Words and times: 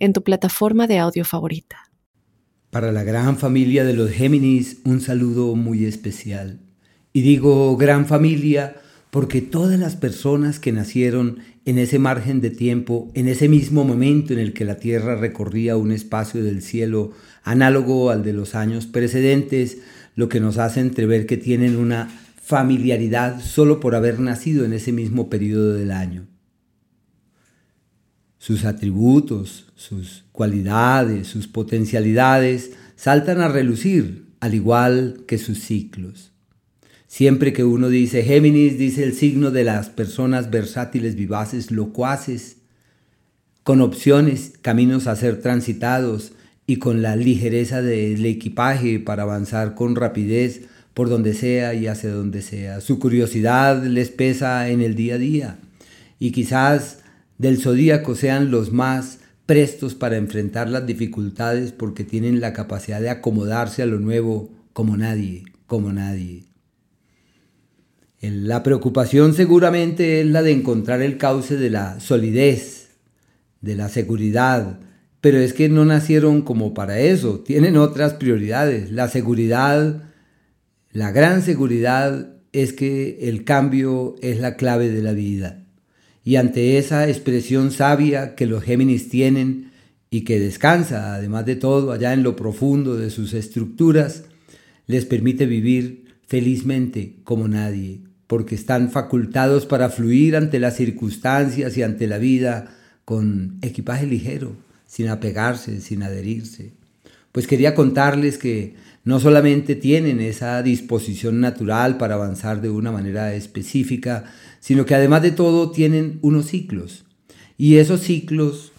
en 0.00 0.12
tu 0.12 0.24
plataforma 0.24 0.86
de 0.86 0.98
audio 0.98 1.24
favorita. 1.24 1.76
Para 2.70 2.90
la 2.90 3.04
gran 3.04 3.36
familia 3.36 3.84
de 3.84 3.92
los 3.92 4.10
Géminis, 4.10 4.78
un 4.84 5.00
saludo 5.00 5.54
muy 5.54 5.84
especial. 5.84 6.60
Y 7.12 7.22
digo 7.22 7.76
gran 7.76 8.06
familia 8.06 8.76
porque 9.10 9.42
todas 9.42 9.78
las 9.78 9.96
personas 9.96 10.58
que 10.58 10.72
nacieron 10.72 11.38
en 11.64 11.78
ese 11.78 11.98
margen 11.98 12.40
de 12.40 12.50
tiempo, 12.50 13.10
en 13.14 13.28
ese 13.28 13.48
mismo 13.48 13.84
momento 13.84 14.32
en 14.32 14.38
el 14.38 14.52
que 14.52 14.64
la 14.64 14.76
Tierra 14.76 15.16
recorría 15.16 15.76
un 15.76 15.92
espacio 15.92 16.42
del 16.42 16.62
cielo 16.62 17.12
análogo 17.42 18.10
al 18.10 18.22
de 18.22 18.32
los 18.32 18.54
años 18.54 18.86
precedentes, 18.86 19.78
lo 20.14 20.28
que 20.28 20.40
nos 20.40 20.58
hace 20.58 20.80
entrever 20.80 21.26
que 21.26 21.36
tienen 21.36 21.76
una 21.76 22.08
familiaridad 22.40 23.40
solo 23.40 23.80
por 23.80 23.94
haber 23.94 24.20
nacido 24.20 24.64
en 24.64 24.72
ese 24.72 24.92
mismo 24.92 25.28
periodo 25.28 25.74
del 25.74 25.90
año 25.90 26.29
sus 28.50 28.64
atributos, 28.64 29.66
sus 29.76 30.24
cualidades, 30.32 31.28
sus 31.28 31.46
potencialidades 31.46 32.72
saltan 32.96 33.40
a 33.40 33.46
relucir, 33.46 34.24
al 34.40 34.54
igual 34.54 35.20
que 35.28 35.38
sus 35.38 35.60
ciclos. 35.60 36.32
Siempre 37.06 37.52
que 37.52 37.62
uno 37.62 37.88
dice 37.88 38.24
Géminis, 38.24 38.76
dice 38.76 39.04
el 39.04 39.12
signo 39.14 39.52
de 39.52 39.62
las 39.62 39.88
personas 39.88 40.50
versátiles, 40.50 41.14
vivaces, 41.14 41.70
locuaces, 41.70 42.56
con 43.62 43.80
opciones, 43.82 44.54
caminos 44.60 45.06
a 45.06 45.14
ser 45.14 45.40
transitados 45.40 46.32
y 46.66 46.78
con 46.78 47.02
la 47.02 47.14
ligereza 47.14 47.82
del 47.82 48.26
equipaje 48.26 48.98
para 48.98 49.22
avanzar 49.22 49.76
con 49.76 49.94
rapidez 49.94 50.62
por 50.92 51.08
donde 51.08 51.34
sea 51.34 51.74
y 51.74 51.86
hacia 51.86 52.10
donde 52.10 52.42
sea. 52.42 52.80
Su 52.80 52.98
curiosidad 52.98 53.84
les 53.84 54.08
pesa 54.08 54.68
en 54.70 54.80
el 54.80 54.96
día 54.96 55.14
a 55.14 55.18
día 55.18 55.58
y 56.18 56.32
quizás 56.32 56.99
del 57.40 57.56
zodíaco 57.56 58.14
sean 58.16 58.50
los 58.50 58.70
más 58.70 59.20
prestos 59.46 59.94
para 59.94 60.18
enfrentar 60.18 60.68
las 60.68 60.84
dificultades 60.84 61.72
porque 61.72 62.04
tienen 62.04 62.38
la 62.38 62.52
capacidad 62.52 63.00
de 63.00 63.08
acomodarse 63.08 63.82
a 63.82 63.86
lo 63.86 63.98
nuevo 63.98 64.50
como 64.74 64.98
nadie, 64.98 65.44
como 65.66 65.90
nadie. 65.90 66.44
La 68.20 68.62
preocupación 68.62 69.32
seguramente 69.32 70.20
es 70.20 70.26
la 70.26 70.42
de 70.42 70.52
encontrar 70.52 71.00
el 71.00 71.16
cauce 71.16 71.56
de 71.56 71.70
la 71.70 71.98
solidez, 71.98 72.90
de 73.62 73.74
la 73.74 73.88
seguridad, 73.88 74.78
pero 75.22 75.38
es 75.38 75.54
que 75.54 75.70
no 75.70 75.86
nacieron 75.86 76.42
como 76.42 76.74
para 76.74 77.00
eso, 77.00 77.40
tienen 77.40 77.78
otras 77.78 78.12
prioridades. 78.12 78.92
La 78.92 79.08
seguridad, 79.08 80.10
la 80.92 81.10
gran 81.10 81.40
seguridad 81.40 82.34
es 82.52 82.74
que 82.74 83.30
el 83.30 83.44
cambio 83.44 84.16
es 84.20 84.40
la 84.40 84.56
clave 84.56 84.90
de 84.90 85.00
la 85.02 85.12
vida. 85.12 85.59
Y 86.24 86.36
ante 86.36 86.78
esa 86.78 87.08
expresión 87.08 87.70
sabia 87.70 88.34
que 88.34 88.46
los 88.46 88.62
Géminis 88.62 89.08
tienen 89.08 89.70
y 90.10 90.22
que 90.22 90.38
descansa, 90.38 91.14
además 91.14 91.46
de 91.46 91.56
todo, 91.56 91.92
allá 91.92 92.12
en 92.12 92.22
lo 92.22 92.36
profundo 92.36 92.96
de 92.96 93.10
sus 93.10 93.32
estructuras, 93.32 94.24
les 94.86 95.06
permite 95.06 95.46
vivir 95.46 96.04
felizmente 96.26 97.16
como 97.24 97.48
nadie, 97.48 98.00
porque 98.26 98.54
están 98.54 98.90
facultados 98.90 99.66
para 99.66 99.88
fluir 99.88 100.36
ante 100.36 100.58
las 100.58 100.76
circunstancias 100.76 101.76
y 101.76 101.82
ante 101.82 102.06
la 102.06 102.18
vida 102.18 102.76
con 103.04 103.58
equipaje 103.62 104.06
ligero, 104.06 104.56
sin 104.86 105.08
apegarse, 105.08 105.80
sin 105.80 106.02
adherirse. 106.02 106.72
Pues 107.32 107.46
quería 107.46 107.74
contarles 107.74 108.38
que 108.38 108.74
no 109.04 109.18
solamente 109.18 109.76
tienen 109.76 110.20
esa 110.20 110.62
disposición 110.62 111.40
natural 111.40 111.96
para 111.96 112.14
avanzar 112.14 112.60
de 112.60 112.68
una 112.68 112.92
manera 112.92 113.34
específica, 113.34 114.24
sino 114.60 114.84
que 114.84 114.94
además 114.94 115.22
de 115.22 115.30
todo 115.30 115.70
tienen 115.70 116.18
unos 116.22 116.46
ciclos. 116.46 117.04
Y 117.56 117.76
esos 117.76 118.00
ciclos 118.00 118.72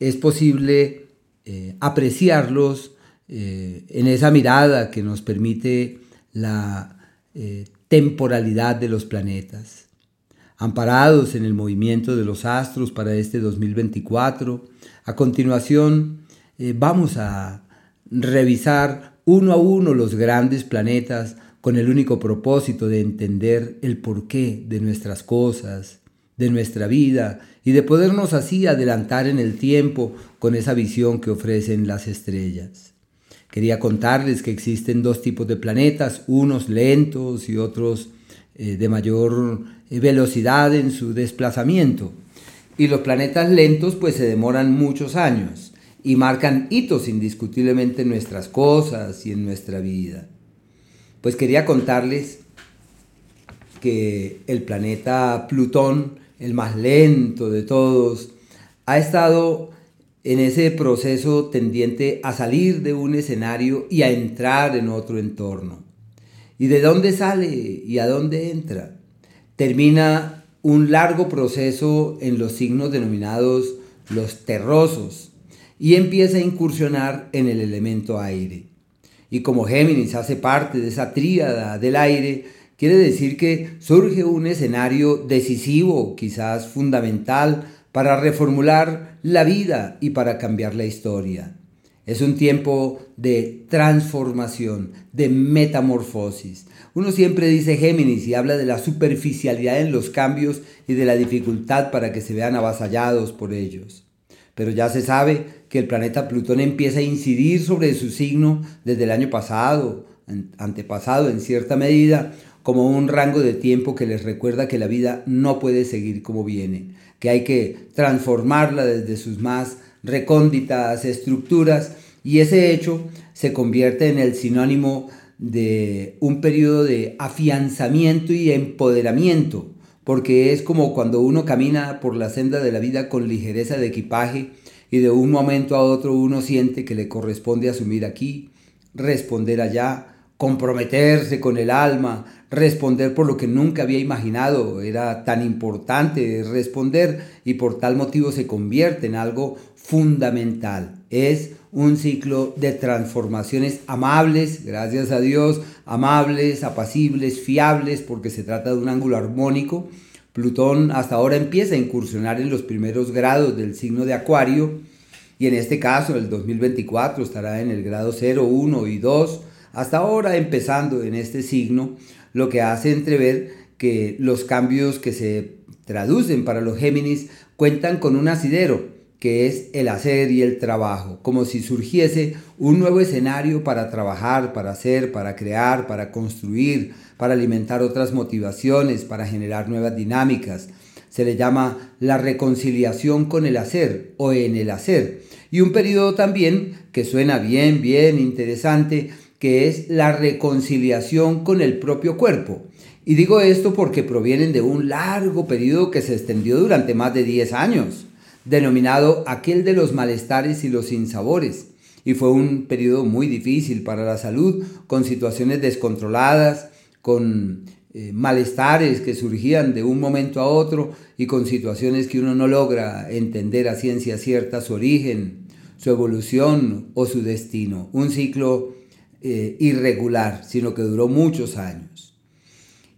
es 0.00 0.16
posible 0.16 1.06
eh, 1.44 1.76
apreciarlos 1.80 2.92
eh, 3.28 3.84
en 3.88 4.06
esa 4.06 4.30
mirada 4.30 4.90
que 4.90 5.02
nos 5.02 5.22
permite 5.22 6.00
la 6.32 6.96
eh, 7.34 7.66
temporalidad 7.88 8.76
de 8.76 8.88
los 8.88 9.04
planetas. 9.04 9.86
Amparados 10.56 11.36
en 11.36 11.44
el 11.44 11.54
movimiento 11.54 12.16
de 12.16 12.24
los 12.24 12.44
astros 12.44 12.90
para 12.90 13.14
este 13.14 13.38
2024, 13.38 14.64
a 15.04 15.14
continuación 15.14 16.22
vamos 16.74 17.16
a 17.16 17.62
revisar 18.10 19.17
uno 19.28 19.52
a 19.52 19.56
uno 19.56 19.92
los 19.92 20.14
grandes 20.14 20.64
planetas 20.64 21.36
con 21.60 21.76
el 21.76 21.90
único 21.90 22.18
propósito 22.18 22.88
de 22.88 23.02
entender 23.02 23.78
el 23.82 23.98
porqué 23.98 24.64
de 24.66 24.80
nuestras 24.80 25.22
cosas, 25.22 25.98
de 26.38 26.48
nuestra 26.48 26.86
vida 26.86 27.40
y 27.62 27.72
de 27.72 27.82
podernos 27.82 28.32
así 28.32 28.66
adelantar 28.66 29.26
en 29.26 29.38
el 29.38 29.58
tiempo 29.58 30.14
con 30.38 30.54
esa 30.54 30.72
visión 30.72 31.20
que 31.20 31.30
ofrecen 31.30 31.86
las 31.86 32.08
estrellas. 32.08 32.94
Quería 33.50 33.78
contarles 33.78 34.42
que 34.42 34.50
existen 34.50 35.02
dos 35.02 35.20
tipos 35.20 35.46
de 35.46 35.56
planetas, 35.56 36.22
unos 36.26 36.70
lentos 36.70 37.50
y 37.50 37.58
otros 37.58 38.08
eh, 38.54 38.78
de 38.78 38.88
mayor 38.88 39.60
eh, 39.90 40.00
velocidad 40.00 40.74
en 40.74 40.90
su 40.90 41.12
desplazamiento. 41.12 42.14
Y 42.78 42.86
los 42.86 43.00
planetas 43.00 43.50
lentos 43.50 43.94
pues 43.94 44.14
se 44.14 44.24
demoran 44.24 44.72
muchos 44.72 45.16
años 45.16 45.74
y 46.08 46.16
marcan 46.16 46.68
hitos 46.70 47.06
indiscutiblemente 47.06 48.00
en 48.00 48.08
nuestras 48.08 48.48
cosas 48.48 49.26
y 49.26 49.32
en 49.32 49.44
nuestra 49.44 49.80
vida. 49.80 50.26
Pues 51.20 51.36
quería 51.36 51.66
contarles 51.66 52.38
que 53.82 54.40
el 54.46 54.62
planeta 54.62 55.46
Plutón, 55.50 56.18
el 56.38 56.54
más 56.54 56.76
lento 56.76 57.50
de 57.50 57.62
todos, 57.62 58.30
ha 58.86 58.96
estado 58.96 59.68
en 60.24 60.38
ese 60.38 60.70
proceso 60.70 61.50
tendiente 61.50 62.22
a 62.24 62.32
salir 62.32 62.80
de 62.80 62.94
un 62.94 63.14
escenario 63.14 63.86
y 63.90 64.00
a 64.00 64.10
entrar 64.10 64.76
en 64.76 64.88
otro 64.88 65.18
entorno. 65.18 65.84
¿Y 66.58 66.68
de 66.68 66.80
dónde 66.80 67.12
sale 67.12 67.54
y 67.84 67.98
a 67.98 68.06
dónde 68.06 68.50
entra? 68.50 68.96
Termina 69.56 70.46
un 70.62 70.90
largo 70.90 71.28
proceso 71.28 72.16
en 72.22 72.38
los 72.38 72.52
signos 72.52 72.92
denominados 72.92 73.74
los 74.08 74.46
terrosos 74.46 75.32
y 75.78 75.94
empieza 75.94 76.38
a 76.38 76.42
incursionar 76.42 77.28
en 77.32 77.48
el 77.48 77.60
elemento 77.60 78.20
aire. 78.20 78.64
Y 79.30 79.40
como 79.42 79.64
Géminis 79.64 80.14
hace 80.14 80.36
parte 80.36 80.78
de 80.78 80.88
esa 80.88 81.12
tríada 81.12 81.78
del 81.78 81.96
aire, 81.96 82.46
quiere 82.76 82.96
decir 82.96 83.36
que 83.36 83.76
surge 83.78 84.24
un 84.24 84.46
escenario 84.46 85.16
decisivo, 85.16 86.16
quizás 86.16 86.68
fundamental, 86.68 87.66
para 87.92 88.20
reformular 88.20 89.18
la 89.22 89.44
vida 89.44 89.98
y 90.00 90.10
para 90.10 90.38
cambiar 90.38 90.74
la 90.74 90.84
historia. 90.84 91.54
Es 92.06 92.22
un 92.22 92.36
tiempo 92.36 93.00
de 93.18 93.66
transformación, 93.68 94.92
de 95.12 95.28
metamorfosis. 95.28 96.66
Uno 96.94 97.12
siempre 97.12 97.48
dice 97.48 97.76
Géminis 97.76 98.26
y 98.26 98.34
habla 98.34 98.56
de 98.56 98.64
la 98.64 98.78
superficialidad 98.78 99.78
en 99.80 99.92
los 99.92 100.08
cambios 100.08 100.62
y 100.86 100.94
de 100.94 101.04
la 101.04 101.16
dificultad 101.16 101.90
para 101.90 102.12
que 102.12 102.22
se 102.22 102.32
vean 102.32 102.56
avasallados 102.56 103.32
por 103.32 103.52
ellos 103.52 104.07
pero 104.58 104.72
ya 104.72 104.88
se 104.88 105.02
sabe 105.02 105.44
que 105.68 105.78
el 105.78 105.86
planeta 105.86 106.26
Plutón 106.26 106.58
empieza 106.58 106.98
a 106.98 107.02
incidir 107.02 107.62
sobre 107.62 107.94
su 107.94 108.10
signo 108.10 108.60
desde 108.84 109.04
el 109.04 109.12
año 109.12 109.30
pasado, 109.30 110.04
antepasado 110.58 111.30
en 111.30 111.40
cierta 111.40 111.76
medida, 111.76 112.32
como 112.64 112.90
un 112.90 113.06
rango 113.06 113.38
de 113.38 113.54
tiempo 113.54 113.94
que 113.94 114.04
les 114.04 114.24
recuerda 114.24 114.66
que 114.66 114.80
la 114.80 114.88
vida 114.88 115.22
no 115.26 115.60
puede 115.60 115.84
seguir 115.84 116.24
como 116.24 116.42
viene, 116.42 116.88
que 117.20 117.30
hay 117.30 117.44
que 117.44 117.86
transformarla 117.94 118.84
desde 118.84 119.16
sus 119.16 119.38
más 119.38 119.76
recónditas 120.02 121.04
estructuras 121.04 121.92
y 122.24 122.40
ese 122.40 122.72
hecho 122.74 123.06
se 123.34 123.52
convierte 123.52 124.08
en 124.08 124.18
el 124.18 124.34
sinónimo 124.34 125.08
de 125.38 126.16
un 126.18 126.40
periodo 126.40 126.82
de 126.82 127.14
afianzamiento 127.20 128.32
y 128.32 128.50
empoderamiento 128.50 129.70
porque 130.08 130.54
es 130.54 130.62
como 130.62 130.94
cuando 130.94 131.20
uno 131.20 131.44
camina 131.44 132.00
por 132.00 132.16
la 132.16 132.30
senda 132.30 132.60
de 132.60 132.72
la 132.72 132.78
vida 132.78 133.10
con 133.10 133.28
ligereza 133.28 133.76
de 133.76 133.88
equipaje 133.88 134.52
y 134.90 135.00
de 135.00 135.10
un 135.10 135.30
momento 135.30 135.76
a 135.76 135.82
otro 135.82 136.14
uno 136.14 136.40
siente 136.40 136.86
que 136.86 136.94
le 136.94 137.08
corresponde 137.08 137.68
asumir 137.68 138.06
aquí, 138.06 138.48
responder 138.94 139.60
allá, 139.60 140.17
comprometerse 140.38 141.40
con 141.40 141.58
el 141.58 141.68
alma, 141.70 142.24
responder 142.50 143.12
por 143.12 143.26
lo 143.26 143.36
que 143.36 143.46
nunca 143.46 143.82
había 143.82 143.98
imaginado, 143.98 144.80
era 144.80 145.24
tan 145.24 145.44
importante 145.44 146.44
responder 146.50 147.26
y 147.44 147.54
por 147.54 147.78
tal 147.78 147.96
motivo 147.96 148.32
se 148.32 148.46
convierte 148.46 149.06
en 149.06 149.16
algo 149.16 149.56
fundamental. 149.74 150.94
Es 151.10 151.50
un 151.72 151.98
ciclo 151.98 152.54
de 152.56 152.72
transformaciones 152.72 153.80
amables, 153.86 154.64
gracias 154.64 155.10
a 155.10 155.20
Dios, 155.20 155.60
amables, 155.84 156.64
apacibles, 156.64 157.40
fiables, 157.40 158.00
porque 158.00 158.30
se 158.30 158.44
trata 158.44 158.70
de 158.70 158.78
un 158.78 158.88
ángulo 158.88 159.16
armónico. 159.16 159.88
Plutón 160.32 160.92
hasta 160.92 161.16
ahora 161.16 161.36
empieza 161.36 161.74
a 161.74 161.78
incursionar 161.78 162.40
en 162.40 162.48
los 162.48 162.62
primeros 162.62 163.10
grados 163.10 163.56
del 163.56 163.74
signo 163.74 164.04
de 164.04 164.14
Acuario 164.14 164.80
y 165.38 165.46
en 165.46 165.54
este 165.54 165.78
caso, 165.78 166.16
el 166.16 166.28
2024 166.28 167.22
estará 167.22 167.60
en 167.60 167.70
el 167.70 167.84
grado 167.84 168.12
0, 168.12 168.44
1 168.44 168.86
y 168.88 168.98
2, 168.98 169.40
hasta 169.78 169.98
ahora 169.98 170.36
empezando 170.36 171.04
en 171.04 171.14
este 171.14 171.40
signo, 171.40 171.96
lo 172.32 172.48
que 172.48 172.62
hace 172.62 172.90
entrever 172.90 173.52
que 173.76 174.16
los 174.18 174.42
cambios 174.42 174.98
que 174.98 175.12
se 175.12 175.58
traducen 175.84 176.44
para 176.44 176.60
los 176.60 176.78
Géminis 176.78 177.28
cuentan 177.54 177.98
con 177.98 178.16
un 178.16 178.26
asidero, 178.26 178.88
que 179.20 179.46
es 179.46 179.68
el 179.74 179.86
hacer 179.86 180.32
y 180.32 180.42
el 180.42 180.58
trabajo, 180.58 181.20
como 181.22 181.44
si 181.44 181.62
surgiese 181.62 182.34
un 182.58 182.80
nuevo 182.80 182.98
escenario 182.98 183.62
para 183.62 183.88
trabajar, 183.88 184.52
para 184.52 184.72
hacer, 184.72 185.12
para 185.12 185.36
crear, 185.36 185.86
para 185.86 186.10
construir, 186.10 186.94
para 187.16 187.34
alimentar 187.34 187.80
otras 187.80 188.12
motivaciones, 188.12 189.04
para 189.04 189.28
generar 189.28 189.68
nuevas 189.68 189.94
dinámicas. 189.94 190.70
Se 191.08 191.24
le 191.24 191.36
llama 191.36 191.94
la 192.00 192.18
reconciliación 192.18 193.26
con 193.26 193.46
el 193.46 193.56
hacer 193.56 194.14
o 194.16 194.32
en 194.32 194.56
el 194.56 194.70
hacer. 194.70 195.22
Y 195.52 195.60
un 195.60 195.72
periodo 195.72 196.14
también 196.14 196.74
que 196.90 197.04
suena 197.04 197.38
bien, 197.38 197.80
bien 197.80 198.18
interesante, 198.18 199.10
que 199.38 199.68
es 199.68 199.88
la 199.88 200.12
reconciliación 200.12 201.44
con 201.44 201.60
el 201.60 201.78
propio 201.78 202.16
cuerpo. 202.16 202.62
Y 203.04 203.14
digo 203.14 203.40
esto 203.40 203.72
porque 203.72 204.02
provienen 204.02 204.52
de 204.52 204.60
un 204.60 204.88
largo 204.88 205.46
periodo 205.46 205.90
que 205.90 206.02
se 206.02 206.14
extendió 206.14 206.58
durante 206.58 206.94
más 206.94 207.14
de 207.14 207.24
10 207.24 207.52
años 207.52 208.06
denominado 208.48 209.24
aquel 209.26 209.64
de 209.64 209.74
los 209.74 209.92
malestares 209.92 210.64
y 210.64 210.68
los 210.68 210.86
sinsabores. 210.86 211.68
Y 212.04 212.14
fue 212.14 212.30
un 212.30 212.66
periodo 212.66 213.04
muy 213.04 213.26
difícil 213.26 213.82
para 213.82 214.04
la 214.04 214.16
salud, 214.16 214.64
con 214.86 215.04
situaciones 215.04 215.60
descontroladas, 215.60 216.70
con 217.02 217.64
eh, 217.92 218.12
malestares 218.14 219.00
que 219.00 219.14
surgían 219.14 219.74
de 219.74 219.82
un 219.82 220.00
momento 220.00 220.40
a 220.40 220.46
otro 220.46 220.92
y 221.16 221.26
con 221.26 221.46
situaciones 221.46 222.06
que 222.06 222.20
uno 222.20 222.34
no 222.34 222.46
logra 222.46 223.10
entender 223.10 223.68
a 223.68 223.74
ciencia 223.74 224.16
cierta 224.16 224.60
su 224.60 224.74
origen, 224.74 225.46
su 225.76 225.90
evolución 225.90 226.88
o 226.94 227.06
su 227.06 227.22
destino. 227.22 227.90
Un 227.92 228.10
ciclo 228.10 228.74
eh, 229.22 229.56
irregular, 229.58 230.42
sino 230.46 230.74
que 230.74 230.82
duró 230.82 231.08
muchos 231.08 231.56
años. 231.56 232.14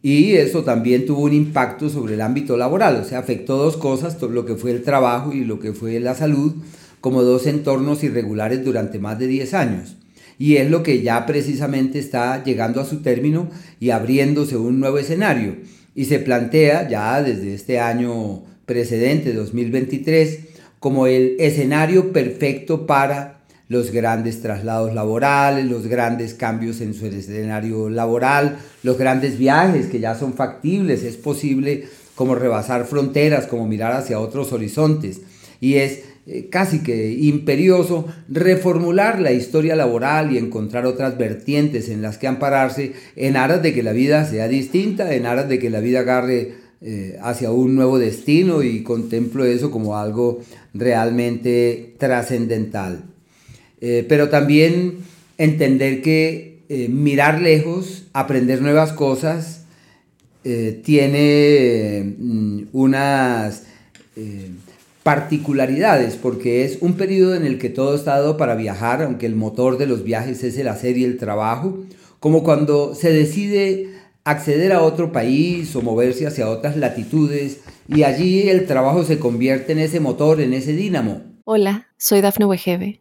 Y 0.02 0.32
eso 0.32 0.64
también 0.64 1.04
tuvo 1.04 1.22
un 1.22 1.34
impacto 1.34 1.90
sobre 1.90 2.14
el 2.14 2.22
ámbito 2.22 2.56
laboral, 2.56 2.96
o 2.96 3.04
sea, 3.04 3.18
afectó 3.18 3.56
dos 3.56 3.76
cosas, 3.76 4.20
lo 4.22 4.46
que 4.46 4.56
fue 4.56 4.70
el 4.70 4.82
trabajo 4.82 5.32
y 5.32 5.44
lo 5.44 5.60
que 5.60 5.72
fue 5.72 6.00
la 6.00 6.14
salud, 6.14 6.54
como 7.00 7.22
dos 7.22 7.46
entornos 7.46 8.02
irregulares 8.02 8.64
durante 8.64 8.98
más 8.98 9.18
de 9.18 9.26
10 9.26 9.54
años. 9.54 9.96
Y 10.38 10.56
es 10.56 10.70
lo 10.70 10.82
que 10.82 11.02
ya 11.02 11.26
precisamente 11.26 11.98
está 11.98 12.42
llegando 12.42 12.80
a 12.80 12.86
su 12.86 13.02
término 13.02 13.50
y 13.78 13.90
abriéndose 13.90 14.56
un 14.56 14.80
nuevo 14.80 14.98
escenario. 14.98 15.56
Y 15.94 16.06
se 16.06 16.18
plantea 16.18 16.88
ya 16.88 17.22
desde 17.22 17.52
este 17.52 17.78
año 17.78 18.44
precedente, 18.64 19.34
2023, 19.34 20.38
como 20.78 21.06
el 21.06 21.36
escenario 21.38 22.10
perfecto 22.12 22.86
para 22.86 23.39
los 23.70 23.92
grandes 23.92 24.42
traslados 24.42 24.92
laborales, 24.94 25.64
los 25.64 25.86
grandes 25.86 26.34
cambios 26.34 26.80
en 26.80 26.92
su 26.92 27.06
escenario 27.06 27.88
laboral, 27.88 28.58
los 28.82 28.98
grandes 28.98 29.38
viajes 29.38 29.86
que 29.86 30.00
ya 30.00 30.16
son 30.16 30.34
factibles, 30.34 31.04
es 31.04 31.16
posible 31.16 31.84
como 32.16 32.34
rebasar 32.34 32.84
fronteras, 32.84 33.46
como 33.46 33.68
mirar 33.68 33.92
hacia 33.92 34.18
otros 34.18 34.52
horizontes. 34.52 35.20
Y 35.60 35.76
es 35.76 36.00
eh, 36.26 36.48
casi 36.50 36.82
que 36.82 37.12
imperioso 37.12 38.08
reformular 38.28 39.20
la 39.20 39.30
historia 39.30 39.76
laboral 39.76 40.32
y 40.32 40.38
encontrar 40.38 40.84
otras 40.84 41.16
vertientes 41.16 41.88
en 41.88 42.02
las 42.02 42.18
que 42.18 42.26
ampararse 42.26 42.94
en 43.14 43.36
aras 43.36 43.62
de 43.62 43.72
que 43.72 43.84
la 43.84 43.92
vida 43.92 44.24
sea 44.24 44.48
distinta, 44.48 45.14
en 45.14 45.26
aras 45.26 45.48
de 45.48 45.60
que 45.60 45.70
la 45.70 45.78
vida 45.78 46.00
agarre 46.00 46.54
eh, 46.80 47.18
hacia 47.22 47.52
un 47.52 47.76
nuevo 47.76 48.00
destino 48.00 48.64
y 48.64 48.82
contemplo 48.82 49.44
eso 49.44 49.70
como 49.70 49.96
algo 49.96 50.40
realmente 50.74 51.94
trascendental. 51.98 53.09
Eh, 53.80 54.04
pero 54.08 54.28
también 54.28 54.98
entender 55.38 56.02
que 56.02 56.60
eh, 56.68 56.88
mirar 56.88 57.40
lejos, 57.40 58.04
aprender 58.12 58.60
nuevas 58.60 58.92
cosas, 58.92 59.64
eh, 60.44 60.80
tiene 60.84 62.14
mm, 62.18 62.62
unas 62.72 63.64
particularidades, 65.02 66.16
porque 66.16 66.62
es 66.62 66.76
un 66.82 66.92
periodo 66.92 67.34
en 67.34 67.46
el 67.46 67.58
que 67.58 67.70
todo 67.70 67.94
está 67.94 68.16
dado 68.16 68.36
para 68.36 68.54
viajar, 68.54 69.02
aunque 69.02 69.24
el 69.24 69.34
motor 69.34 69.78
de 69.78 69.86
los 69.86 70.04
viajes 70.04 70.44
es 70.44 70.58
el 70.58 70.68
hacer 70.68 70.98
y 70.98 71.04
el 71.04 71.16
trabajo, 71.16 71.78
como 72.18 72.44
cuando 72.44 72.94
se 72.94 73.10
decide 73.10 73.88
acceder 74.24 74.72
a 74.72 74.82
otro 74.82 75.10
país 75.10 75.74
o 75.74 75.80
moverse 75.80 76.26
hacia 76.26 76.50
otras 76.50 76.76
latitudes 76.76 77.60
y 77.88 78.02
allí 78.02 78.50
el 78.50 78.66
trabajo 78.66 79.02
se 79.02 79.18
convierte 79.18 79.72
en 79.72 79.78
ese 79.78 80.00
motor, 80.00 80.38
en 80.42 80.52
ese 80.52 80.74
dínamo. 80.74 81.22
Hola, 81.44 81.88
soy 81.96 82.20
Dafne 82.20 82.44
Wegebe 82.44 83.00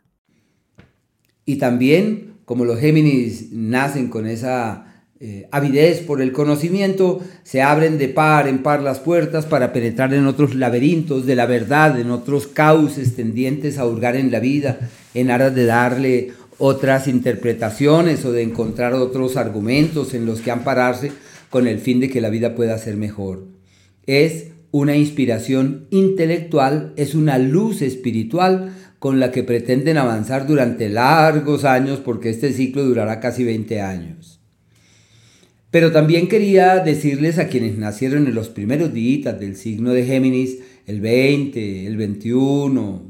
Y 1.45 1.57
también, 1.57 2.33
como 2.45 2.65
los 2.65 2.79
Géminis 2.79 3.51
nacen 3.51 4.09
con 4.09 4.27
esa 4.27 4.85
eh, 5.19 5.47
avidez 5.51 5.99
por 5.99 6.21
el 6.21 6.31
conocimiento, 6.31 7.21
se 7.43 7.61
abren 7.61 7.97
de 7.97 8.07
par 8.07 8.47
en 8.47 8.63
par 8.63 8.81
las 8.81 8.99
puertas 8.99 9.45
para 9.45 9.71
penetrar 9.71 10.13
en 10.13 10.25
otros 10.25 10.55
laberintos 10.55 11.25
de 11.25 11.35
la 11.35 11.45
verdad, 11.45 11.99
en 11.99 12.09
otros 12.09 12.47
cauces 12.47 13.15
tendientes 13.15 13.77
a 13.77 13.85
hurgar 13.85 14.15
en 14.15 14.31
la 14.31 14.39
vida, 14.39 14.79
en 15.13 15.29
aras 15.29 15.53
de 15.53 15.65
darle 15.65 16.31
otras 16.57 17.07
interpretaciones 17.07 18.25
o 18.25 18.31
de 18.31 18.43
encontrar 18.43 18.93
otros 18.93 19.37
argumentos 19.37 20.13
en 20.13 20.25
los 20.25 20.41
que 20.41 20.51
ampararse 20.51 21.11
con 21.49 21.67
el 21.67 21.79
fin 21.79 21.99
de 21.99 22.09
que 22.09 22.21
la 22.21 22.29
vida 22.29 22.55
pueda 22.55 22.77
ser 22.77 22.97
mejor. 22.97 23.45
Es 24.07 24.47
una 24.71 24.95
inspiración 24.95 25.87
intelectual, 25.91 26.93
es 26.95 27.13
una 27.13 27.37
luz 27.37 27.81
espiritual 27.81 28.73
con 29.01 29.19
la 29.19 29.31
que 29.31 29.41
pretenden 29.41 29.97
avanzar 29.97 30.45
durante 30.45 30.87
largos 30.87 31.65
años 31.65 31.99
porque 32.05 32.29
este 32.29 32.53
ciclo 32.53 32.83
durará 32.83 33.19
casi 33.19 33.43
20 33.43 33.81
años. 33.81 34.39
Pero 35.71 35.91
también 35.91 36.27
quería 36.27 36.77
decirles 36.77 37.39
a 37.39 37.47
quienes 37.47 37.79
nacieron 37.79 38.27
en 38.27 38.35
los 38.35 38.49
primeros 38.49 38.93
días 38.93 39.39
del 39.39 39.55
signo 39.55 39.91
de 39.91 40.05
Géminis, 40.05 40.59
el 40.85 41.01
20, 41.01 41.87
el 41.87 41.97
21, 41.97 43.01